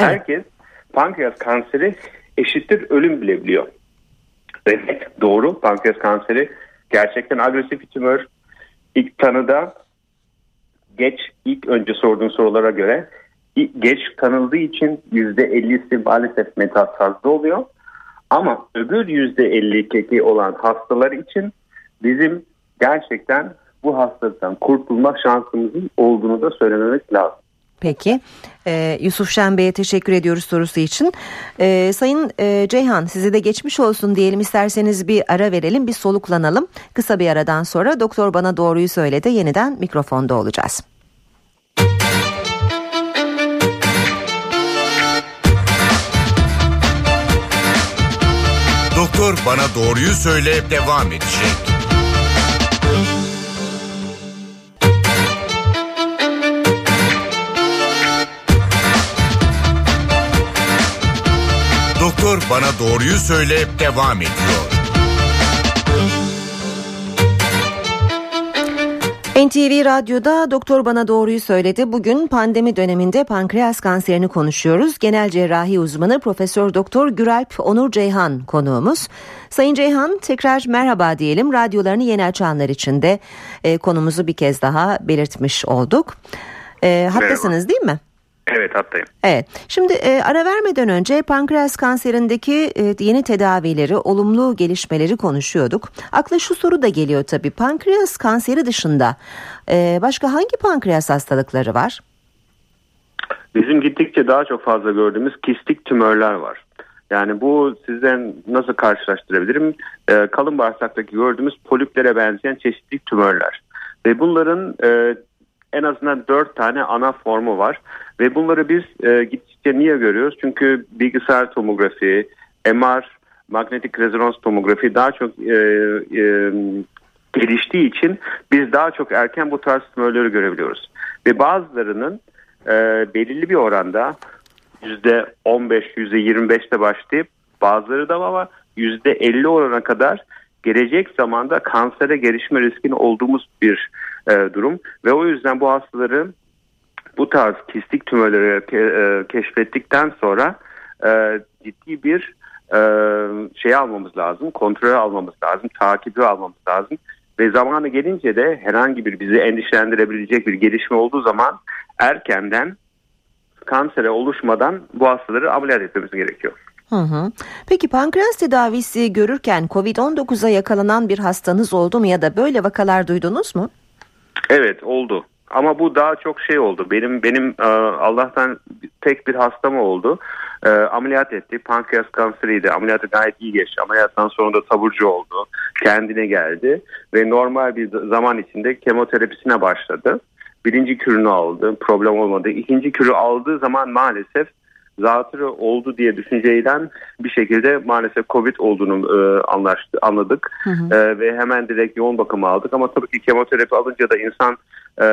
Evet. 0.00 0.10
Herkes 0.10 0.42
pankreas 0.92 1.38
kanseri 1.38 1.94
eşittir 2.38 2.90
ölüm 2.90 3.22
bile 3.22 3.42
biliyor. 3.42 3.66
Evet 4.66 5.20
doğru 5.20 5.60
pankreas 5.60 5.98
kanseri 5.98 6.50
gerçekten 6.90 7.38
agresif 7.38 7.80
bir 7.80 7.86
tümör. 7.86 8.26
İlk 8.94 9.18
tanıda 9.18 9.74
geç 10.98 11.20
ilk 11.44 11.68
önce 11.68 11.94
sorduğun 11.94 12.28
sorulara 12.28 12.70
göre 12.70 13.08
geç 13.78 13.98
tanıldığı 14.16 14.56
için 14.56 15.00
%50'si 15.12 16.02
maalesef 16.04 16.56
metastazda 16.56 17.28
oluyor. 17.28 17.64
Ama 18.30 18.66
öbür 18.74 19.06
%52 19.06 20.22
olan 20.22 20.52
hastalar 20.52 21.12
için 21.12 21.52
bizim 22.02 22.44
gerçekten 22.80 23.54
bu 23.84 23.98
hastalıktan 23.98 24.54
kurtulma 24.54 25.14
şansımızın 25.22 25.90
olduğunu 25.96 26.42
da 26.42 26.50
söylememek 26.50 27.12
lazım. 27.12 27.38
Peki 27.80 28.20
ee, 28.66 28.98
Yusuf 29.00 29.30
Şen 29.30 29.58
Bey'e 29.58 29.72
teşekkür 29.72 30.12
ediyoruz 30.12 30.44
sorusu 30.44 30.80
için. 30.80 31.12
Ee, 31.60 31.92
Sayın 31.92 32.30
e, 32.40 32.66
Ceyhan 32.68 33.06
size 33.06 33.32
de 33.32 33.38
geçmiş 33.38 33.80
olsun 33.80 34.14
diyelim 34.14 34.40
isterseniz 34.40 35.08
bir 35.08 35.22
ara 35.28 35.52
verelim 35.52 35.86
bir 35.86 35.92
soluklanalım. 35.92 36.66
Kısa 36.94 37.18
bir 37.18 37.28
aradan 37.28 37.62
sonra 37.62 38.00
doktor 38.00 38.34
bana 38.34 38.56
doğruyu 38.56 38.88
söyledi 38.88 39.28
yeniden 39.28 39.76
mikrofonda 39.80 40.34
olacağız. 40.34 40.82
Doktor 48.96 49.38
bana 49.46 49.74
doğruyu 49.74 50.14
söyle 50.14 50.70
devam 50.70 51.06
edecek. 51.06 51.77
Doktor 62.00 62.38
Bana 62.50 62.78
Doğruyu 62.78 63.18
Söyle 63.18 63.66
devam 63.78 64.16
ediyor. 64.16 64.77
NTV 69.38 69.84
Radyo'da 69.84 70.50
Doktor 70.50 70.84
Bana 70.84 71.08
Doğruyu 71.08 71.40
Söyledi. 71.40 71.92
Bugün 71.92 72.26
pandemi 72.26 72.76
döneminde 72.76 73.24
pankreas 73.24 73.80
kanserini 73.80 74.28
konuşuyoruz. 74.28 74.98
Genel 74.98 75.30
cerrahi 75.30 75.80
uzmanı 75.80 76.20
Profesör 76.20 76.74
Doktor 76.74 77.08
Güralp 77.08 77.54
Onur 77.60 77.90
Ceyhan 77.90 78.44
konuğumuz. 78.44 79.08
Sayın 79.50 79.74
Ceyhan 79.74 80.18
tekrar 80.22 80.64
merhaba 80.68 81.18
diyelim. 81.18 81.52
Radyolarını 81.52 82.02
yeni 82.02 82.24
açanlar 82.24 82.68
için 82.68 83.02
de 83.02 83.18
e, 83.64 83.78
konumuzu 83.78 84.26
bir 84.26 84.34
kez 84.34 84.62
daha 84.62 84.98
belirtmiş 85.00 85.64
olduk. 85.64 86.16
E, 86.84 87.10
haklısınız 87.12 87.68
değil 87.68 87.82
mi? 87.82 87.98
Evet 88.56 88.74
hattayım. 88.74 89.06
Evet. 89.24 89.46
Şimdi 89.68 89.92
e, 89.92 90.22
ara 90.22 90.44
vermeden 90.44 90.88
önce 90.88 91.22
pankreas 91.22 91.76
kanserindeki 91.76 92.70
e, 92.76 92.94
yeni 93.00 93.22
tedavileri, 93.22 93.96
olumlu 93.96 94.56
gelişmeleri 94.56 95.16
konuşuyorduk. 95.16 95.88
Akla 96.12 96.38
şu 96.38 96.54
soru 96.54 96.82
da 96.82 96.88
geliyor 96.88 97.22
tabii. 97.22 97.50
Pankreas 97.50 98.16
kanseri 98.16 98.66
dışında 98.66 99.16
e, 99.70 99.98
başka 100.02 100.32
hangi 100.32 100.56
pankreas 100.62 101.10
hastalıkları 101.10 101.74
var? 101.74 102.00
Bizim 103.54 103.80
gittikçe 103.80 104.26
daha 104.26 104.44
çok 104.44 104.64
fazla 104.64 104.92
gördüğümüz 104.92 105.34
kistik 105.40 105.84
tümörler 105.84 106.32
var. 106.32 106.64
Yani 107.10 107.40
bu 107.40 107.76
sizden 107.86 108.34
nasıl 108.46 108.72
karşılaştırabilirim? 108.72 109.74
E, 110.10 110.26
kalın 110.26 110.58
bağırsaktaki 110.58 111.16
gördüğümüz 111.16 111.54
poliplere 111.64 112.16
benzeyen 112.16 112.54
çeşitli 112.54 112.98
tümörler. 112.98 113.62
Ve 114.06 114.18
bunların 114.18 114.74
e, 114.84 115.14
en 115.72 115.82
azından 115.82 116.24
dört 116.28 116.56
tane 116.56 116.82
ana 116.82 117.12
formu 117.12 117.58
var. 117.58 117.80
Ve 118.20 118.34
bunları 118.34 118.68
biz 118.68 118.82
e, 119.02 119.24
gittikçe 119.24 119.78
niye 119.78 119.96
görüyoruz? 119.96 120.38
Çünkü 120.40 120.86
bilgisayar 120.90 121.52
tomografi, 121.52 122.28
MR, 122.74 123.18
magnetik 123.48 123.98
rezonans 123.98 124.34
tomografi 124.42 124.94
daha 124.94 125.12
çok 125.12 125.38
e, 125.38 125.54
e, 126.20 126.52
geliştiği 127.32 127.88
için 127.88 128.18
biz 128.52 128.72
daha 128.72 128.90
çok 128.90 129.12
erken 129.12 129.50
bu 129.50 129.60
tarz 129.60 129.82
tümörleri 129.94 130.28
görebiliyoruz. 130.28 130.90
Ve 131.26 131.38
bazılarının 131.38 132.20
e, 132.66 133.06
belirli 133.14 133.50
bir 133.50 133.54
oranda 133.54 134.16
yüzde 134.82 135.26
15, 135.44 135.84
yüzde 135.96 136.16
25'te 136.16 136.80
başlayıp 136.80 137.28
bazıları 137.60 138.08
da 138.08 138.14
ama 138.14 138.48
yüzde 138.76 139.12
50 139.12 139.48
orana 139.48 139.80
kadar 139.80 140.24
gelecek 140.62 141.08
zamanda 141.18 141.58
kansere 141.58 142.16
gelişme 142.16 142.60
riskinin 142.60 142.92
olduğumuz 142.92 143.48
bir 143.62 143.90
e, 144.28 144.54
durum 144.54 144.78
ve 145.04 145.12
o 145.12 145.26
yüzden 145.26 145.60
bu 145.60 145.70
hastaları 145.70 146.32
bu 147.18 147.28
tarz 147.28 147.54
kistik 147.72 148.06
tümörleri 148.06 148.62
e, 148.72 149.26
keşfettikten 149.28 150.12
sonra 150.20 150.54
e, 151.06 151.40
ciddi 151.64 152.02
bir 152.02 152.38
şey 153.54 153.74
almamız 153.74 154.16
lazım, 154.16 154.50
kontrol 154.50 154.92
almamız 154.92 155.34
lazım, 155.44 155.68
takibi 155.80 156.24
almamız 156.24 156.56
lazım. 156.68 156.98
Ve 157.38 157.50
zamanı 157.50 157.88
gelince 157.88 158.36
de 158.36 158.60
herhangi 158.62 159.04
bir 159.04 159.20
bizi 159.20 159.36
endişelendirebilecek 159.36 160.46
bir 160.46 160.54
gelişme 160.54 160.96
olduğu 160.96 161.22
zaman 161.22 161.58
erkenden 161.98 162.76
kansere 163.64 164.10
oluşmadan 164.10 164.80
bu 164.94 165.08
hastaları 165.08 165.52
ameliyat 165.52 165.82
etmemiz 165.82 166.10
gerekiyor. 166.10 166.52
Hı 166.88 166.96
hı. 166.96 167.32
Peki 167.66 167.88
pankreas 167.88 168.36
tedavisi 168.36 169.12
görürken 169.12 169.66
COVID-19'a 169.66 170.48
yakalanan 170.48 171.08
bir 171.08 171.18
hastanız 171.18 171.74
oldu 171.74 172.00
mu 172.00 172.06
ya 172.06 172.22
da 172.22 172.36
böyle 172.36 172.64
vakalar 172.64 173.08
duydunuz 173.08 173.56
mu? 173.56 173.70
Evet 174.50 174.84
oldu. 174.84 175.24
Ama 175.50 175.78
bu 175.78 175.94
daha 175.94 176.16
çok 176.16 176.40
şey 176.40 176.58
oldu. 176.58 176.86
Benim 176.90 177.22
benim 177.22 177.54
e, 177.60 177.64
Allah'tan 177.98 178.58
tek 179.00 179.26
bir 179.26 179.34
hastama 179.34 179.82
oldu. 179.82 180.18
E, 180.66 180.68
ameliyat 180.68 181.32
etti. 181.32 181.58
Pankreas 181.58 182.06
kanseriydi. 182.12 182.70
Ameliyatı 182.70 183.06
gayet 183.06 183.40
iyi 183.40 183.52
geçti. 183.52 183.82
Ameliyattan 183.82 184.28
sonra 184.28 184.54
da 184.54 184.64
taburcu 184.64 185.06
oldu. 185.06 185.46
Kendine 185.84 186.26
geldi 186.26 186.82
ve 187.14 187.30
normal 187.30 187.76
bir 187.76 187.90
zaman 188.08 188.38
içinde 188.38 188.80
kemoterapisine 188.80 189.60
başladı. 189.60 190.20
Birinci 190.66 190.98
kürünü 190.98 191.28
aldı. 191.28 191.76
Problem 191.80 192.18
olmadı. 192.18 192.48
İkinci 192.48 192.92
kürü 192.92 193.12
aldığı 193.12 193.58
zaman 193.58 193.88
maalesef 193.88 194.48
zatürre 194.98 195.44
oldu 195.44 195.96
diye 195.96 196.16
düşünceyle 196.16 196.80
bir 197.20 197.30
şekilde 197.30 197.78
maalesef 197.84 198.28
Covid 198.28 198.54
olduğunu 198.58 198.96
e, 198.96 199.40
anlaştı, 199.42 199.98
anladık 200.02 200.50
hı 200.64 200.70
hı. 200.70 200.94
E, 200.94 201.18
ve 201.18 201.36
hemen 201.38 201.68
direkt 201.68 201.96
yoğun 201.96 202.18
bakıma 202.18 202.48
aldık 202.48 202.74
ama 202.74 202.92
tabii 202.92 203.06
ki 203.06 203.20
kemoterapi 203.20 203.74
alınca 203.76 204.10
da 204.10 204.16
insan 204.16 204.56
e, 205.02 205.06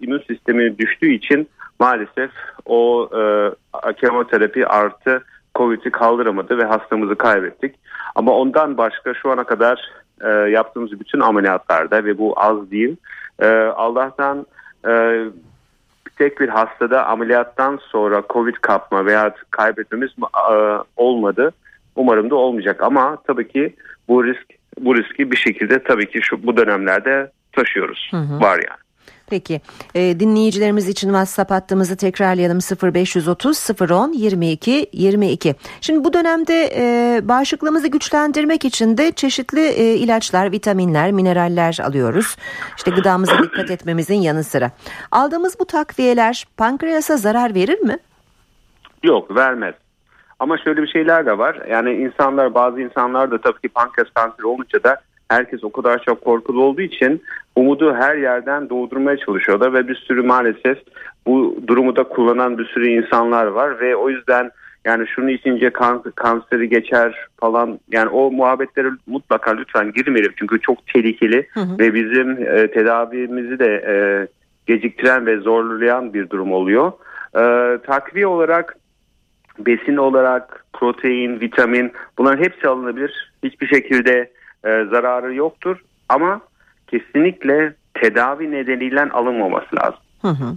immün 0.00 0.22
sistemi 0.28 0.78
düştüğü 0.78 1.12
için 1.12 1.48
maalesef 1.80 2.30
o 2.66 3.08
e, 3.16 3.92
kemoterapi 3.92 4.66
artı 4.66 5.22
Covid'i 5.54 5.90
kaldıramadı 5.90 6.58
ve 6.58 6.64
hastamızı 6.64 7.14
kaybettik. 7.14 7.74
Ama 8.14 8.32
ondan 8.32 8.76
başka 8.76 9.14
şu 9.14 9.30
ana 9.30 9.44
kadar 9.44 9.90
e, 10.24 10.28
yaptığımız 10.28 11.00
bütün 11.00 11.20
ameliyatlarda 11.20 12.04
ve 12.04 12.18
bu 12.18 12.34
az 12.36 12.70
değil 12.70 12.96
e, 13.40 13.46
Allah'tan 13.76 14.46
e, 14.88 15.24
tek 16.22 16.40
bir 16.40 16.48
hastada 16.48 17.06
ameliyattan 17.06 17.80
sonra 17.90 18.22
Covid 18.30 18.54
kapma 18.54 19.06
veya 19.06 19.34
kaybetmemiz 19.50 20.10
e, 20.50 20.54
olmadı. 20.96 21.52
Umarım 21.96 22.30
da 22.30 22.34
olmayacak 22.34 22.82
ama 22.82 23.16
tabii 23.26 23.48
ki 23.48 23.74
bu 24.08 24.24
risk 24.24 24.46
bu 24.80 24.96
riski 24.96 25.30
bir 25.30 25.36
şekilde 25.36 25.82
tabii 25.82 26.10
ki 26.10 26.20
şu 26.22 26.46
bu 26.46 26.56
dönemlerde 26.56 27.30
taşıyoruz. 27.52 28.08
Hı 28.10 28.16
hı. 28.16 28.40
Var 28.40 28.60
yani. 28.68 28.80
Peki 29.32 29.60
e, 29.94 30.20
dinleyicilerimiz 30.20 30.88
için 30.88 31.08
WhatsApp 31.08 31.50
hattımızı 31.50 31.96
tekrarlayalım 31.96 32.58
0530 32.94 33.70
010 33.90 34.12
22 34.12 34.86
22. 34.92 35.54
Şimdi 35.80 36.04
bu 36.04 36.12
dönemde 36.12 36.70
e, 36.76 37.20
bağışıklığımızı 37.28 37.88
güçlendirmek 37.88 38.64
için 38.64 38.96
de 38.98 39.12
çeşitli 39.12 39.60
e, 39.60 39.94
ilaçlar, 39.94 40.52
vitaminler, 40.52 41.12
mineraller 41.12 41.78
alıyoruz. 41.84 42.36
İşte 42.76 42.90
gıdamıza 42.90 43.38
dikkat 43.42 43.70
etmemizin 43.70 44.14
yanı 44.14 44.44
sıra. 44.44 44.70
Aldığımız 45.10 45.60
bu 45.60 45.64
takviyeler 45.64 46.44
pankreasa 46.56 47.16
zarar 47.16 47.54
verir 47.54 47.80
mi? 47.80 47.98
Yok 49.02 49.36
vermez. 49.36 49.74
Ama 50.38 50.58
şöyle 50.58 50.82
bir 50.82 50.88
şeyler 50.88 51.26
de 51.26 51.38
var. 51.38 51.62
Yani 51.70 51.92
insanlar 51.92 52.54
bazı 52.54 52.80
insanlar 52.80 53.30
da 53.30 53.40
tabii 53.40 53.60
ki 53.60 53.68
pankreas 53.68 54.08
kanseri 54.14 54.46
olunca 54.46 54.82
da 54.82 55.00
herkes 55.32 55.64
o 55.64 55.72
kadar 55.72 56.02
çok 56.02 56.24
korkulu 56.24 56.64
olduğu 56.64 56.80
için 56.80 57.22
umudu 57.56 57.94
her 57.94 58.16
yerden 58.16 58.70
doğdurmaya 58.70 59.16
çalışıyorlar 59.16 59.74
ve 59.74 59.88
bir 59.88 59.94
sürü 59.94 60.22
maalesef 60.22 60.78
bu 61.26 61.56
durumu 61.66 61.96
da 61.96 62.04
kullanan 62.04 62.58
bir 62.58 62.64
sürü 62.64 62.88
insanlar 62.88 63.46
var 63.46 63.80
ve 63.80 63.96
o 63.96 64.10
yüzden 64.10 64.50
yani 64.84 65.06
şunu 65.06 65.30
içince 65.30 65.70
kan, 65.70 66.02
kanseri 66.14 66.68
geçer 66.68 67.26
falan 67.40 67.78
yani 67.92 68.08
o 68.08 68.30
muhabbetlere 68.30 68.88
mutlaka 69.06 69.50
lütfen 69.50 69.92
girmeyelim 69.92 70.32
çünkü 70.36 70.60
çok 70.60 70.86
tehlikeli 70.86 71.48
hı 71.52 71.60
hı. 71.60 71.78
ve 71.78 71.94
bizim 71.94 72.30
e, 72.30 72.70
tedavimizi 72.70 73.58
de 73.58 73.84
e, 73.86 73.94
geciktiren 74.66 75.26
ve 75.26 75.38
zorlayan 75.38 76.14
bir 76.14 76.30
durum 76.30 76.52
oluyor. 76.52 76.92
E, 77.36 77.42
takviye 77.82 78.26
olarak 78.26 78.76
besin 79.58 79.96
olarak 79.96 80.64
protein, 80.72 81.40
vitamin 81.40 81.92
bunların 82.18 82.44
hepsi 82.44 82.68
alınabilir. 82.68 83.32
Hiçbir 83.42 83.66
şekilde 83.66 84.30
e, 84.64 84.84
zararı 84.90 85.34
yoktur 85.34 85.76
ama 86.08 86.40
kesinlikle 86.86 87.74
tedavi 87.94 88.50
nedeniyle 88.50 89.02
alınmaması 89.02 89.76
lazım. 89.76 90.00
Hı 90.22 90.28
hı. 90.28 90.56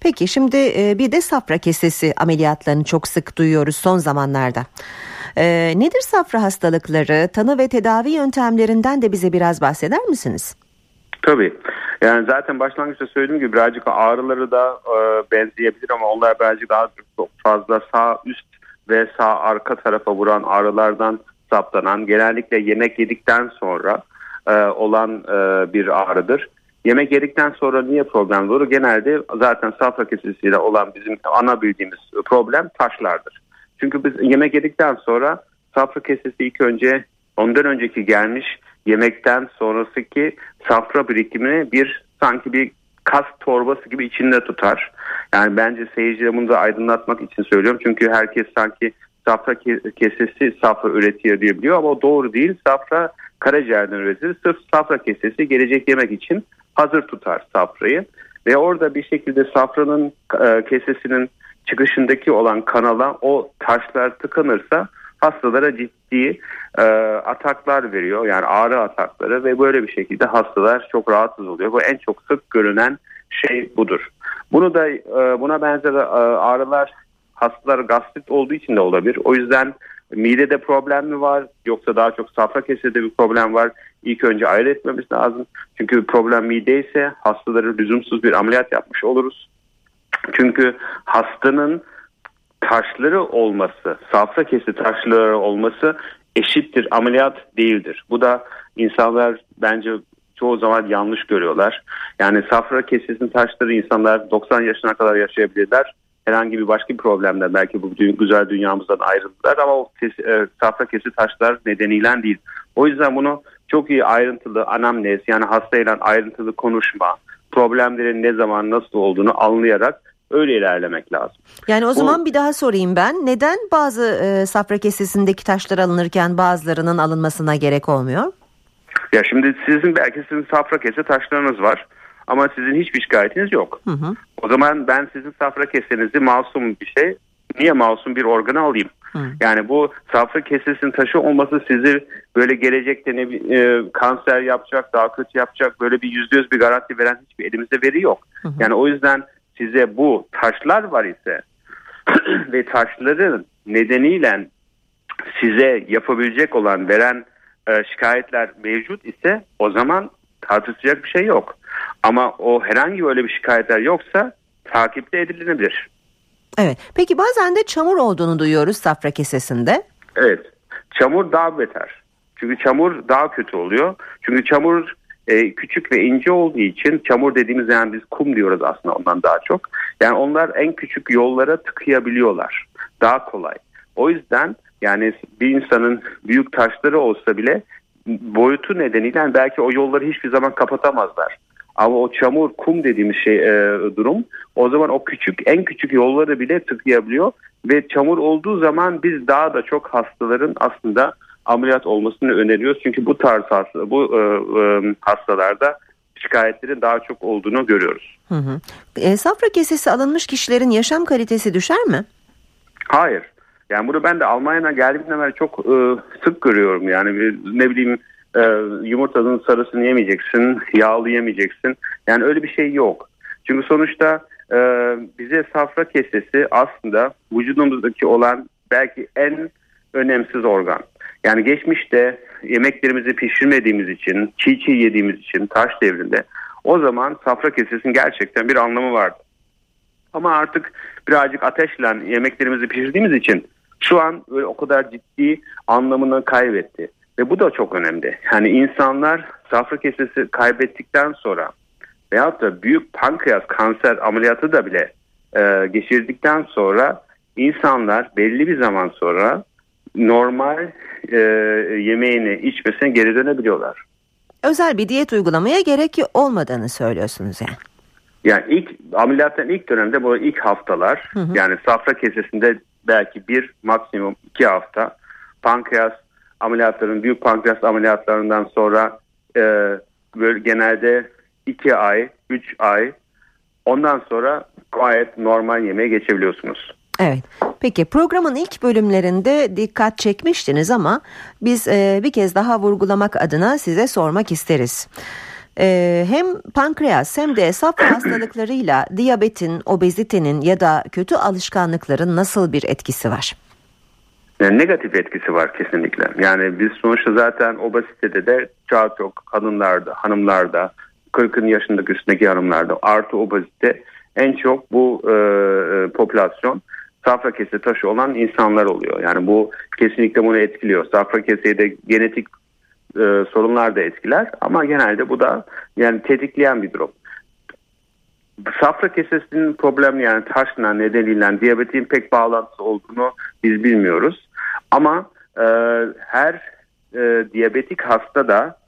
Peki 0.00 0.28
şimdi 0.28 0.56
e, 0.56 0.98
bir 0.98 1.12
de 1.12 1.20
safra 1.20 1.58
kesesi 1.58 2.14
ameliyatlarını 2.16 2.84
çok 2.84 3.08
sık 3.08 3.38
duyuyoruz 3.38 3.76
son 3.76 3.98
zamanlarda. 3.98 4.60
E, 5.36 5.72
nedir 5.76 6.00
safra 6.00 6.42
hastalıkları, 6.42 7.28
tanı 7.28 7.58
ve 7.58 7.68
tedavi 7.68 8.10
yöntemlerinden 8.10 9.02
de 9.02 9.12
bize 9.12 9.32
biraz 9.32 9.60
bahseder 9.60 10.04
misiniz? 10.04 10.56
Tabii. 11.22 11.54
Yani 12.02 12.26
zaten 12.26 12.60
başlangıçta 12.60 13.06
söylediğim 13.06 13.40
gibi 13.40 13.52
birazcık 13.52 13.82
ağrıları 13.86 14.50
da 14.50 14.80
e, 14.86 14.96
benzeyebilir 15.32 15.90
ama 15.90 16.06
onlar 16.06 16.38
birazcık 16.40 16.70
daha 16.70 16.88
çok 17.16 17.28
fazla 17.44 17.80
sağ 17.94 18.18
üst 18.24 18.46
ve 18.88 19.08
sağ 19.18 19.38
arka 19.38 19.74
tarafa 19.74 20.14
vuran 20.14 20.42
ağrılardan 20.42 21.20
saptanan 21.56 22.06
genellikle 22.06 22.58
yemek 22.58 22.98
yedikten 22.98 23.50
sonra 23.60 24.02
e, 24.48 24.54
olan 24.64 25.10
e, 25.10 25.72
bir 25.72 26.02
ağrıdır. 26.02 26.48
Yemek 26.84 27.12
yedikten 27.12 27.50
sonra 27.50 27.82
niye 27.82 28.02
problem 28.02 28.50
olur? 28.50 28.70
Genelde 28.70 29.22
zaten 29.38 29.72
safra 29.78 30.04
kesesiyle 30.04 30.58
olan 30.58 30.92
bizim 30.94 31.16
ana 31.24 31.62
bildiğimiz 31.62 31.98
problem 32.24 32.68
taşlardır. 32.78 33.40
Çünkü 33.80 34.04
biz 34.04 34.12
yemek 34.20 34.54
yedikten 34.54 34.94
sonra 34.94 35.42
safra 35.74 36.00
kesesi 36.00 36.34
ilk 36.38 36.60
önce 36.60 37.04
ondan 37.36 37.64
önceki 37.64 38.06
gelmiş 38.06 38.46
yemekten 38.86 39.48
sonrasındaki 39.58 40.36
safra 40.68 41.08
birikimini 41.08 41.72
bir 41.72 42.04
sanki 42.20 42.52
bir 42.52 42.70
kas 43.04 43.24
torbası 43.40 43.88
gibi 43.88 44.06
içinde 44.06 44.40
tutar. 44.40 44.92
Yani 45.34 45.56
bence 45.56 45.86
seyirciler 45.94 46.36
bunu 46.36 46.48
da 46.48 46.58
aydınlatmak 46.58 47.20
için 47.22 47.42
söylüyorum. 47.42 47.80
Çünkü 47.84 48.10
herkes 48.10 48.46
sanki 48.58 48.92
safra 49.28 49.54
kesesi 49.96 50.56
safra 50.62 50.88
üretiyor 50.88 51.40
diyebiliyor 51.40 51.78
ama 51.78 51.88
o 51.88 52.02
doğru 52.02 52.32
değil. 52.32 52.54
Safra 52.66 53.12
karaciğerden 53.38 53.96
üretilir. 53.96 54.36
Sırf 54.42 54.56
safra 54.74 54.98
kesesi 54.98 55.48
gelecek 55.48 55.88
yemek 55.88 56.12
için 56.12 56.44
hazır 56.74 57.02
tutar 57.02 57.46
safrayı. 57.52 58.04
Ve 58.46 58.56
orada 58.56 58.94
bir 58.94 59.02
şekilde 59.02 59.44
safranın 59.54 60.12
e, 60.44 60.64
kesesinin 60.64 61.30
çıkışındaki 61.66 62.32
olan 62.32 62.60
kanala 62.60 63.18
o 63.20 63.50
taşlar 63.58 64.18
tıkanırsa 64.18 64.88
hastalara 65.18 65.76
ciddi 65.76 66.40
e, 66.78 66.82
ataklar 67.24 67.92
veriyor. 67.92 68.26
Yani 68.26 68.46
ağrı 68.46 68.80
atakları 68.80 69.44
ve 69.44 69.58
böyle 69.58 69.82
bir 69.82 69.92
şekilde 69.92 70.24
hastalar 70.24 70.88
çok 70.92 71.10
rahatsız 71.10 71.48
oluyor. 71.48 71.72
Bu 71.72 71.82
en 71.82 71.96
çok 71.96 72.22
sık 72.22 72.50
görünen 72.50 72.98
şey 73.30 73.70
budur. 73.76 74.08
Bunu 74.52 74.74
da 74.74 74.88
e, 74.88 75.40
buna 75.40 75.62
benzer 75.62 75.94
e, 75.94 76.06
ağrılar 76.36 76.92
hastalar 77.36 77.78
gastrit 77.78 78.30
olduğu 78.30 78.54
için 78.54 78.76
de 78.76 78.80
olabilir. 78.80 79.18
O 79.24 79.34
yüzden 79.34 79.74
midede 80.10 80.58
problem 80.58 81.06
mi 81.06 81.20
var 81.20 81.46
yoksa 81.66 81.96
daha 81.96 82.10
çok 82.10 82.30
safra 82.30 82.60
kesede 82.60 83.02
bir 83.02 83.10
problem 83.10 83.54
var. 83.54 83.70
İlk 84.02 84.24
önce 84.24 84.46
ayrı 84.46 84.70
etmemiz 84.70 85.12
lazım. 85.12 85.46
Çünkü 85.74 86.06
problem 86.06 86.46
mide 86.46 86.88
ise 86.88 87.12
hastaları 87.20 87.78
lüzumsuz 87.78 88.22
bir 88.22 88.32
ameliyat 88.32 88.72
yapmış 88.72 89.04
oluruz. 89.04 89.48
Çünkü 90.32 90.76
hastanın 91.04 91.82
taşları 92.60 93.22
olması, 93.22 93.98
safra 94.12 94.44
kesi 94.44 94.72
taşları 94.72 95.38
olması 95.38 95.96
eşittir 96.36 96.88
ameliyat 96.90 97.56
değildir. 97.56 98.04
Bu 98.10 98.20
da 98.20 98.44
insanlar 98.76 99.40
bence 99.58 99.90
çoğu 100.34 100.56
zaman 100.56 100.86
yanlış 100.86 101.24
görüyorlar. 101.24 101.82
Yani 102.18 102.42
safra 102.50 102.86
kesesinin 102.86 103.28
taşları 103.28 103.72
insanlar 103.72 104.30
90 104.30 104.62
yaşına 104.62 104.94
kadar 104.94 105.16
yaşayabilirler 105.16 105.94
herhangi 106.26 106.58
bir 106.58 106.68
başka 106.68 106.88
bir 106.88 106.98
problemden 106.98 107.54
belki 107.54 107.82
bu 107.82 107.94
güzel 108.18 108.48
dünyamızdan 108.48 108.98
ayrıldılar 109.00 109.58
ama 109.58 109.72
o 109.72 109.88
kes, 110.00 110.18
e, 110.18 110.46
safra 110.60 110.86
kesi 110.86 111.10
taşlar 111.10 111.58
nedeniyle 111.66 112.22
değil. 112.22 112.38
O 112.76 112.86
yüzden 112.86 113.16
bunu 113.16 113.42
çok 113.68 113.90
iyi 113.90 114.04
ayrıntılı 114.04 114.64
anamnez 114.64 115.20
yani 115.26 115.44
hastayla 115.44 115.96
ayrıntılı 116.00 116.52
konuşma, 116.52 117.16
problemlerin 117.52 118.22
ne 118.22 118.32
zaman 118.32 118.70
nasıl 118.70 118.98
olduğunu 118.98 119.44
anlayarak 119.44 120.00
öyle 120.30 120.58
ilerlemek 120.58 121.12
lazım. 121.12 121.36
Yani 121.68 121.86
o 121.86 121.92
zaman 121.92 122.20
Bu, 122.20 122.26
bir 122.26 122.34
daha 122.34 122.52
sorayım 122.52 122.96
ben. 122.96 123.26
Neden 123.26 123.58
bazı 123.72 124.20
e, 124.22 124.46
safra 124.46 124.78
kesesindeki 124.78 125.44
taşlar 125.44 125.78
alınırken 125.78 126.38
bazılarının 126.38 126.98
alınmasına 126.98 127.56
gerek 127.56 127.88
olmuyor? 127.88 128.32
Ya 129.12 129.22
şimdi 129.30 129.56
sizin 129.66 129.96
belki 129.96 130.24
sizin 130.28 130.46
safra 130.50 130.78
kese 130.78 131.02
taşlarınız 131.02 131.62
var. 131.62 131.86
Ama 132.26 132.48
sizin 132.54 132.80
hiçbir 132.80 133.00
şikayetiniz 133.00 133.52
yok. 133.52 133.80
Hı 133.84 133.90
hı. 133.90 134.14
O 134.42 134.48
zaman 134.48 134.86
ben 134.86 135.08
sizin 135.12 135.34
safra 135.38 135.66
kesenizi 135.66 136.18
masum 136.18 136.76
bir 136.80 136.92
şey, 136.98 137.16
niye 137.58 137.72
masum 137.72 138.16
bir 138.16 138.24
organı 138.24 138.60
alayım? 138.60 138.88
Hı. 139.12 139.18
Yani 139.40 139.68
bu 139.68 139.92
safra 140.12 140.40
kesesinin 140.40 140.90
taşı 140.90 141.20
olması 141.20 141.60
sizi 141.68 142.06
böyle 142.36 142.54
gelecekte 142.54 143.16
ne 143.16 143.22
e, 143.56 143.82
kanser 143.92 144.40
yapacak, 144.40 144.92
daha 144.92 145.12
kötü 145.12 145.38
yapacak 145.38 145.80
böyle 145.80 146.02
bir 146.02 146.08
yüzde 146.08 146.36
yüz 146.36 146.52
bir 146.52 146.58
garanti 146.58 146.98
veren 146.98 147.18
hiçbir 147.28 147.44
elimizde 147.44 147.82
veri 147.82 148.02
yok. 148.02 148.18
Hı 148.42 148.48
hı. 148.48 148.52
Yani 148.58 148.74
o 148.74 148.88
yüzden 148.88 149.22
size 149.58 149.96
bu 149.96 150.28
taşlar 150.32 150.84
var 150.84 151.04
ise 151.04 151.40
ve 152.52 152.64
taşların 152.64 153.44
nedeniyle 153.66 154.48
size 155.40 155.84
yapabilecek 155.88 156.54
olan 156.54 156.88
veren 156.88 157.24
e, 157.68 157.84
şikayetler 157.84 158.50
mevcut 158.64 159.04
ise 159.04 159.44
o 159.58 159.70
zaman 159.70 160.10
tartışacak 160.40 161.04
bir 161.04 161.08
şey 161.08 161.24
yok. 161.24 161.58
Ama 162.06 162.30
o 162.38 162.60
herhangi 162.64 163.04
böyle 163.04 163.24
bir 163.24 163.28
şikayetler 163.28 163.78
yoksa 163.78 164.32
takipte 164.64 165.20
edilebilir. 165.20 165.88
Evet. 166.58 166.78
Peki 166.94 167.18
bazen 167.18 167.56
de 167.56 167.62
çamur 167.62 167.96
olduğunu 167.96 168.38
duyuyoruz 168.38 168.76
safra 168.76 169.10
kesesinde. 169.10 169.82
Evet. 170.16 170.46
Çamur 170.98 171.32
daha 171.32 171.58
beter. 171.58 172.02
Çünkü 172.36 172.64
çamur 172.64 173.08
daha 173.08 173.30
kötü 173.30 173.56
oluyor. 173.56 173.94
Çünkü 174.22 174.44
çamur 174.44 174.92
e, 175.28 175.54
küçük 175.54 175.92
ve 175.92 176.04
ince 176.04 176.32
olduğu 176.32 176.58
için 176.58 177.02
çamur 177.04 177.34
dediğimiz 177.34 177.68
yani 177.68 177.92
biz 177.92 178.04
kum 178.10 178.36
diyoruz 178.36 178.62
aslında 178.62 178.94
ondan 178.94 179.22
daha 179.22 179.38
çok. 179.38 179.60
Yani 180.00 180.14
onlar 180.14 180.50
en 180.54 180.72
küçük 180.72 181.10
yollara 181.10 181.56
tıkayabiliyorlar. 181.56 182.66
Daha 183.00 183.24
kolay. 183.24 183.54
O 183.96 184.10
yüzden 184.10 184.56
yani 184.82 185.12
bir 185.40 185.48
insanın 185.48 186.02
büyük 186.24 186.52
taşları 186.52 187.00
olsa 187.00 187.36
bile 187.36 187.62
boyutu 188.06 188.78
nedeniyle 188.78 189.34
belki 189.34 189.60
o 189.60 189.72
yolları 189.72 190.04
hiçbir 190.04 190.30
zaman 190.30 190.54
kapatamazlar. 190.54 191.36
Ama 191.76 191.96
o 191.96 192.12
çamur, 192.12 192.50
kum 192.52 192.84
dediğimiz 192.84 193.16
şey 193.16 193.36
e, 193.36 193.78
durum 193.96 194.24
o 194.56 194.68
zaman 194.68 194.90
o 194.90 195.04
küçük 195.04 195.38
en 195.46 195.64
küçük 195.64 195.92
yolları 195.92 196.40
bile 196.40 196.60
tıkayabiliyor 196.60 197.32
ve 197.68 197.88
çamur 197.88 198.18
olduğu 198.18 198.60
zaman 198.60 199.02
biz 199.02 199.26
daha 199.26 199.54
da 199.54 199.62
çok 199.62 199.88
hastaların 199.88 200.54
aslında 200.56 201.12
ameliyat 201.44 201.86
olmasını 201.86 202.32
öneriyoruz. 202.32 202.82
Çünkü 202.82 203.06
bu 203.06 203.18
tarz 203.18 203.42
hasta, 203.42 203.90
bu 203.90 204.18
e, 204.18 204.20
e, 204.60 204.94
hastalarda 205.00 205.78
şikayetlerin 206.14 206.80
daha 206.80 207.00
çok 207.00 207.22
olduğunu 207.22 207.66
görüyoruz. 207.66 208.18
Hı 208.28 208.34
hı. 208.34 208.60
E, 208.96 209.16
safra 209.16 209.48
kesesi 209.48 209.90
alınmış 209.90 210.26
kişilerin 210.26 210.70
yaşam 210.70 211.04
kalitesi 211.04 211.54
düşer 211.54 211.82
mi? 211.82 212.04
Hayır. 212.88 213.22
Yani 213.70 213.88
bunu 213.88 214.02
ben 214.02 214.20
de 214.20 214.24
Almanya'dan 214.24 214.76
geldiğimden 214.76 215.20
beri 215.20 215.34
çok 215.34 215.58
e, 215.58 215.74
sık 216.24 216.40
görüyorum. 216.42 216.88
Yani 216.88 217.10
ne 217.58 217.70
bileyim 217.70 217.98
e, 218.36 218.42
yumurtanın 218.88 219.42
sarısını 219.46 219.84
yemeyeceksin, 219.84 220.58
yağlı 220.74 221.10
yemeyeceksin. 221.10 221.76
Yani 222.06 222.24
öyle 222.24 222.42
bir 222.42 222.48
şey 222.48 222.72
yok. 222.72 223.10
Çünkü 223.44 223.66
sonuçta 223.66 224.20
e, 224.52 224.56
bize 225.18 225.44
safra 225.52 225.88
kesesi 225.88 226.46
aslında 226.50 227.14
vücudumuzdaki 227.32 228.06
olan 228.06 228.48
belki 228.70 229.08
en 229.16 229.50
önemsiz 229.94 230.44
organ. 230.44 230.80
Yani 231.24 231.44
geçmişte 231.44 232.18
yemeklerimizi 232.42 233.16
pişirmediğimiz 233.16 233.88
için, 233.88 234.34
çiğ 234.38 234.60
çiğ 234.60 234.72
yediğimiz 234.72 235.18
için 235.18 235.46
taş 235.46 235.70
devrinde 235.82 236.24
o 236.64 236.78
zaman 236.78 237.16
safra 237.24 237.50
kesesinin 237.50 237.94
gerçekten 237.94 238.48
bir 238.48 238.56
anlamı 238.56 238.92
vardı. 238.92 239.16
Ama 240.12 240.36
artık 240.36 240.72
birazcık 241.08 241.42
ateşle 241.42 242.12
yemeklerimizi 242.12 242.68
pişirdiğimiz 242.68 243.12
için 243.12 243.46
şu 243.80 244.00
an 244.00 244.24
öyle 244.30 244.46
o 244.46 244.56
kadar 244.56 244.90
ciddi 244.90 245.40
anlamını 245.66 246.24
kaybetti. 246.24 246.90
Ve 247.18 247.30
bu 247.30 247.38
da 247.38 247.50
çok 247.50 247.74
önemli. 247.74 248.18
Yani 248.32 248.48
insanlar 248.48 249.24
safra 249.50 249.76
kesesi 249.76 250.28
kaybettikten 250.30 251.12
sonra 251.12 251.50
veyahut 252.12 252.40
da 252.40 252.62
büyük 252.62 252.92
pankreas 252.92 253.46
kanser 253.46 254.06
ameliyatı 254.06 254.52
da 254.52 254.66
bile 254.66 254.92
e, 255.36 255.66
geçirdikten 255.66 256.42
sonra 256.42 257.02
insanlar 257.36 258.10
belli 258.16 258.46
bir 258.46 258.60
zaman 258.60 258.88
sonra 258.88 259.44
normal 259.94 260.68
e, 261.12 261.18
yemeğini 261.80 262.34
içmesine 262.48 262.88
geri 262.88 263.14
dönebiliyorlar. 263.14 263.82
Özel 264.44 264.78
bir 264.78 264.88
diyet 264.88 265.12
uygulamaya 265.12 265.60
gerek 265.60 265.98
olmadığını 266.14 266.68
söylüyorsunuz 266.68 267.40
yani. 267.40 267.56
Yani 268.24 268.44
ilk 268.48 268.70
ameliyattan 268.92 269.48
ilk 269.48 269.68
dönemde 269.68 270.02
bu 270.02 270.16
ilk 270.16 270.38
haftalar 270.38 271.10
hı 271.12 271.20
hı. 271.20 271.32
yani 271.34 271.56
safra 271.66 271.94
kesesinde 271.94 272.58
belki 272.88 273.28
bir 273.28 273.50
maksimum 273.62 274.16
iki 274.26 274.46
hafta 274.46 274.96
pankreas 275.42 275.92
ameliyatların 276.40 277.02
büyük 277.02 277.20
pankreas 277.20 277.64
ameliyatlarından 277.64 278.50
sonra 278.54 278.98
e, 279.36 279.40
böyle 280.16 280.38
genelde 280.38 281.10
iki 281.46 281.74
ay, 281.76 282.08
üç 282.30 282.54
ay 282.58 282.92
ondan 283.64 284.02
sonra 284.08 284.44
gayet 284.72 285.18
normal 285.18 285.64
yemeğe 285.64 285.88
geçebiliyorsunuz. 285.88 286.76
Evet. 287.00 287.18
Peki 287.60 287.84
programın 287.84 288.34
ilk 288.34 288.62
bölümlerinde 288.62 289.56
dikkat 289.56 289.98
çekmiştiniz 289.98 290.70
ama 290.70 291.00
biz 291.42 291.68
e, 291.68 292.00
bir 292.02 292.12
kez 292.12 292.34
daha 292.34 292.60
vurgulamak 292.60 293.22
adına 293.22 293.58
size 293.58 293.86
sormak 293.86 294.32
isteriz. 294.32 294.88
E, 295.58 296.06
hem 296.08 296.40
pankreas 296.54 297.18
hem 297.18 297.36
de 297.36 297.52
safra 297.52 297.90
hastalıklarıyla 297.94 298.86
diyabetin, 298.96 299.62
obezitenin 299.66 300.40
ya 300.40 300.60
da 300.60 300.84
kötü 300.92 301.14
alışkanlıkların 301.14 302.16
nasıl 302.16 302.52
bir 302.52 302.64
etkisi 302.64 303.10
var? 303.10 303.45
Yani 304.40 304.58
negatif 304.58 304.94
etkisi 304.94 305.34
var 305.34 305.52
kesinlikle. 305.52 306.08
Yani 306.18 306.58
biz 306.58 306.72
sonuçta 306.72 307.12
zaten 307.12 307.54
obezitede 307.54 308.26
de 308.26 308.48
çok 308.66 308.96
çok 308.98 309.26
kadınlarda, 309.26 309.94
hanımlarda, 309.96 310.72
40'ın 311.12 311.46
yaşındaki 311.46 311.92
üstündeki 311.92 312.28
hanımlarda 312.28 312.78
artı 312.82 313.16
obezite 313.16 313.82
en 314.16 314.32
çok 314.32 314.72
bu 314.72 315.02
e, 315.04 315.12
e 315.12 315.88
popülasyon 315.88 316.62
safra 317.04 317.30
kese 317.30 317.58
taşı 317.58 317.88
olan 317.88 318.14
insanlar 318.14 318.64
oluyor. 318.64 319.02
Yani 319.02 319.26
bu 319.26 319.50
kesinlikle 319.78 320.24
bunu 320.24 320.38
etkiliyor. 320.38 320.86
Safra 320.92 321.22
keseyi 321.22 321.58
de 321.58 321.76
genetik 321.88 322.26
e, 322.96 323.24
sorunlar 323.32 323.76
da 323.76 323.80
etkiler 323.80 324.30
ama 324.40 324.64
genelde 324.64 325.08
bu 325.08 325.20
da 325.20 325.44
yani 325.76 326.02
tetikleyen 326.02 326.62
bir 326.62 326.72
durum. 326.72 326.90
Safra 328.60 328.92
kesesinin 328.92 329.52
problemi 329.52 330.02
yani 330.02 330.24
taşla 330.24 330.74
nedeniyle 330.74 331.40
diyabetin 331.40 331.84
pek 331.84 332.12
bağlantısı 332.12 332.62
olduğunu 332.62 333.12
biz 333.44 333.64
bilmiyoruz. 333.64 334.25
Ama 334.70 335.10
e, 335.38 335.44
her 335.98 336.40
e, 336.94 337.26
diyabetik 337.32 337.82
hasta 337.82 338.28
da 338.28 338.58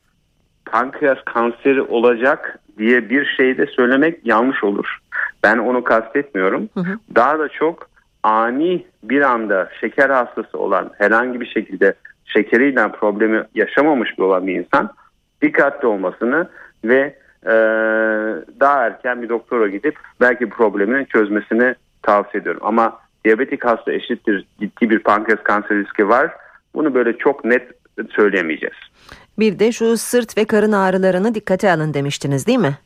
pankreas 0.65 1.19
kanseri 1.25 1.83
olacak 1.83 2.59
diye 2.79 3.11
bir 3.11 3.25
şey 3.37 3.59
de 3.59 3.67
söylemek 3.67 4.27
yanlış 4.27 4.65
olur. 4.65 4.99
Ben 5.43 5.59
onu 5.59 5.85
kastetmiyorum. 5.85 6.69
Hı 6.75 6.81
hı. 6.81 6.99
Daha 7.15 7.39
da 7.39 7.49
çok 7.49 7.91
ani 8.23 8.87
bir 9.03 9.21
anda 9.21 9.69
şeker 9.81 10.11
hastası 10.11 10.59
olan 10.59 10.91
herhangi 10.99 11.41
bir 11.41 11.47
şekilde 11.47 11.95
şekeriyle 12.25 12.93
problemi 12.93 13.45
yaşamamış 13.55 14.19
bir 14.19 14.23
olan 14.23 14.47
bir 14.47 14.55
insan 14.55 14.91
dikkatli 15.43 15.89
olmasını 15.89 16.49
ve 16.85 17.17
e, 17.45 17.55
daha 18.61 18.87
erken 18.87 19.23
bir 19.23 19.29
doktora 19.29 19.69
gidip 19.69 19.99
belki 20.21 20.49
problemini 20.49 21.07
çözmesini 21.07 21.75
tavsiye 22.03 22.41
ediyorum. 22.41 22.61
Ama 22.65 22.99
diyabetik 23.25 23.65
hasta 23.65 23.93
eşittir 23.93 24.47
ciddi 24.61 24.91
bir 24.91 24.99
pankreas 24.99 25.43
kanser 25.43 25.79
riski 25.79 26.09
var. 26.09 26.31
Bunu 26.75 26.95
böyle 26.95 27.19
çok 27.19 27.45
net 27.45 27.63
söyleyemeyeceğiz. 28.11 28.77
Bir 29.39 29.59
de 29.59 29.73
şu 29.73 29.97
sırt 29.97 30.39
ve 30.39 30.45
karın 30.45 30.73
ağrılarını 30.73 31.35
dikkate 31.35 31.73
alın 31.73 31.95
demiştiniz 31.95 32.47
değil 32.47 32.59
mi? 32.59 32.79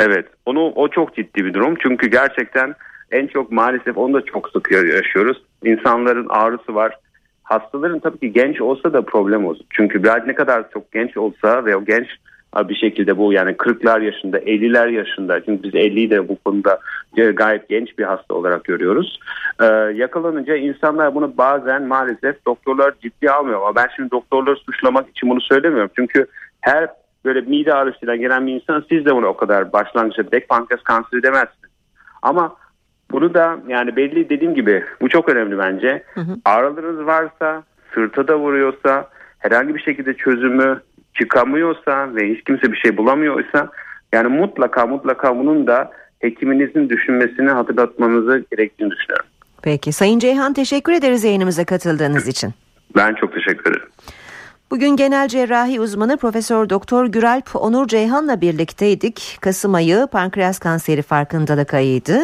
Evet 0.00 0.26
onu 0.46 0.72
o 0.74 0.88
çok 0.88 1.14
ciddi 1.16 1.44
bir 1.44 1.54
durum 1.54 1.74
çünkü 1.82 2.10
gerçekten 2.10 2.74
en 3.10 3.26
çok 3.26 3.52
maalesef 3.52 3.98
onu 3.98 4.14
da 4.14 4.24
çok 4.24 4.48
sık 4.48 4.70
yaşıyoruz. 4.70 5.42
İnsanların 5.64 6.26
ağrısı 6.28 6.74
var. 6.74 6.98
Hastaların 7.42 7.98
tabii 7.98 8.18
ki 8.18 8.32
genç 8.32 8.60
olsa 8.60 8.92
da 8.92 9.02
problem 9.02 9.46
olur. 9.46 9.60
Çünkü 9.70 10.02
biraz 10.02 10.26
ne 10.26 10.34
kadar 10.34 10.70
çok 10.70 10.92
genç 10.92 11.16
olsa 11.16 11.64
ve 11.64 11.76
o 11.76 11.84
genç 11.84 12.06
bir 12.68 12.74
şekilde 12.74 13.18
bu 13.18 13.32
yani 13.32 13.50
40'lar 13.50 14.04
yaşında 14.04 14.38
50'ler 14.38 14.90
yaşında 14.90 15.44
çünkü 15.44 15.62
biz 15.62 15.74
50'yi 15.74 16.10
de 16.10 16.28
bu 16.28 16.38
konuda 16.44 16.80
gayet 17.34 17.68
genç 17.68 17.98
bir 17.98 18.04
hasta 18.04 18.34
olarak 18.34 18.64
görüyoruz. 18.64 19.20
Ee, 19.60 19.64
yakalanınca 19.94 20.56
insanlar 20.56 21.14
bunu 21.14 21.36
bazen 21.38 21.82
maalesef 21.82 22.46
doktorlar 22.46 22.94
ciddiye 23.02 23.32
almıyor 23.32 23.60
ama 23.60 23.76
ben 23.76 23.88
şimdi 23.96 24.10
doktorları 24.10 24.56
suçlamak 24.56 25.08
için 25.08 25.30
bunu 25.30 25.40
söylemiyorum. 25.40 25.90
Çünkü 25.96 26.26
her 26.60 26.88
böyle 27.24 27.40
mide 27.40 27.74
ağrısıyla 27.74 28.16
gelen 28.16 28.46
bir 28.46 28.52
insan 28.52 28.84
siz 28.88 29.04
de 29.04 29.14
bunu 29.14 29.26
o 29.26 29.36
kadar 29.36 29.72
başlangıçta 29.72 30.32
dek 30.32 30.48
pankreas 30.48 30.82
kanseri 30.82 31.22
demezsiniz. 31.22 31.70
Ama 32.22 32.56
bunu 33.10 33.34
da 33.34 33.58
yani 33.68 33.96
belli 33.96 34.28
dediğim 34.28 34.54
gibi 34.54 34.84
bu 35.00 35.08
çok 35.08 35.28
önemli 35.28 35.58
bence. 35.58 36.02
Hı 36.14 36.20
hı. 36.20 36.36
Ağrılarınız 36.44 37.06
varsa, 37.06 37.62
sırta 37.94 38.28
da 38.28 38.38
vuruyorsa, 38.38 39.08
herhangi 39.38 39.74
bir 39.74 39.80
şekilde 39.80 40.14
çözümü 40.14 40.80
çıkamıyorsa 41.14 42.14
ve 42.14 42.34
hiç 42.34 42.44
kimse 42.44 42.72
bir 42.72 42.76
şey 42.76 42.96
bulamıyorsa 42.96 43.70
yani 44.12 44.28
mutlaka 44.28 44.86
mutlaka 44.86 45.38
bunun 45.38 45.66
da 45.66 45.90
hekiminizin 46.18 46.88
düşünmesini 46.88 47.50
hatırlatmanızı 47.50 48.44
gerektiğini 48.50 48.90
düşünüyorum. 48.90 49.26
Peki 49.62 49.92
Sayın 49.92 50.18
Ceyhan 50.18 50.52
teşekkür 50.52 50.92
ederiz 50.92 51.24
yayınımıza 51.24 51.64
katıldığınız 51.64 52.28
için. 52.28 52.54
Ben 52.96 53.14
çok 53.14 53.34
teşekkür 53.34 53.70
ederim. 53.70 53.88
Bugün 54.70 54.88
genel 54.88 55.28
cerrahi 55.28 55.80
uzmanı 55.80 56.16
Profesör 56.16 56.70
Doktor 56.70 57.06
Güralp 57.06 57.56
Onur 57.56 57.88
Ceyhan'la 57.88 58.40
birlikteydik. 58.40 59.38
Kasım 59.40 59.74
ayı 59.74 60.06
pankreas 60.12 60.58
kanseri 60.58 61.02
farkındalık 61.02 61.74
ayıydı. 61.74 62.18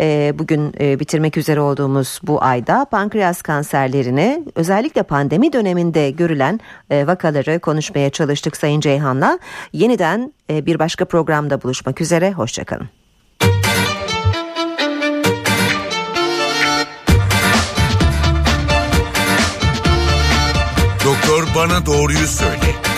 Ee, 0.00 0.34
bugün 0.38 0.74
e, 0.80 1.00
bitirmek 1.00 1.36
üzere 1.36 1.60
olduğumuz 1.60 2.20
bu 2.22 2.42
ayda 2.42 2.84
pankreas 2.84 3.42
kanserlerini 3.42 4.44
özellikle 4.54 5.02
pandemi 5.02 5.52
döneminde 5.52 6.10
görülen 6.10 6.60
e, 6.90 7.06
vakaları 7.06 7.60
konuşmaya 7.60 8.10
çalıştık 8.10 8.56
Sayın 8.56 8.80
Ceyhan'la. 8.80 9.38
Yeniden 9.72 10.32
e, 10.50 10.66
bir 10.66 10.78
başka 10.78 11.04
programda 11.04 11.62
buluşmak 11.62 12.00
üzere. 12.00 12.32
Hoşçakalın. 12.32 12.88
bana 21.56 21.86
doğruyu 21.86 22.26
söyle. 22.26 22.95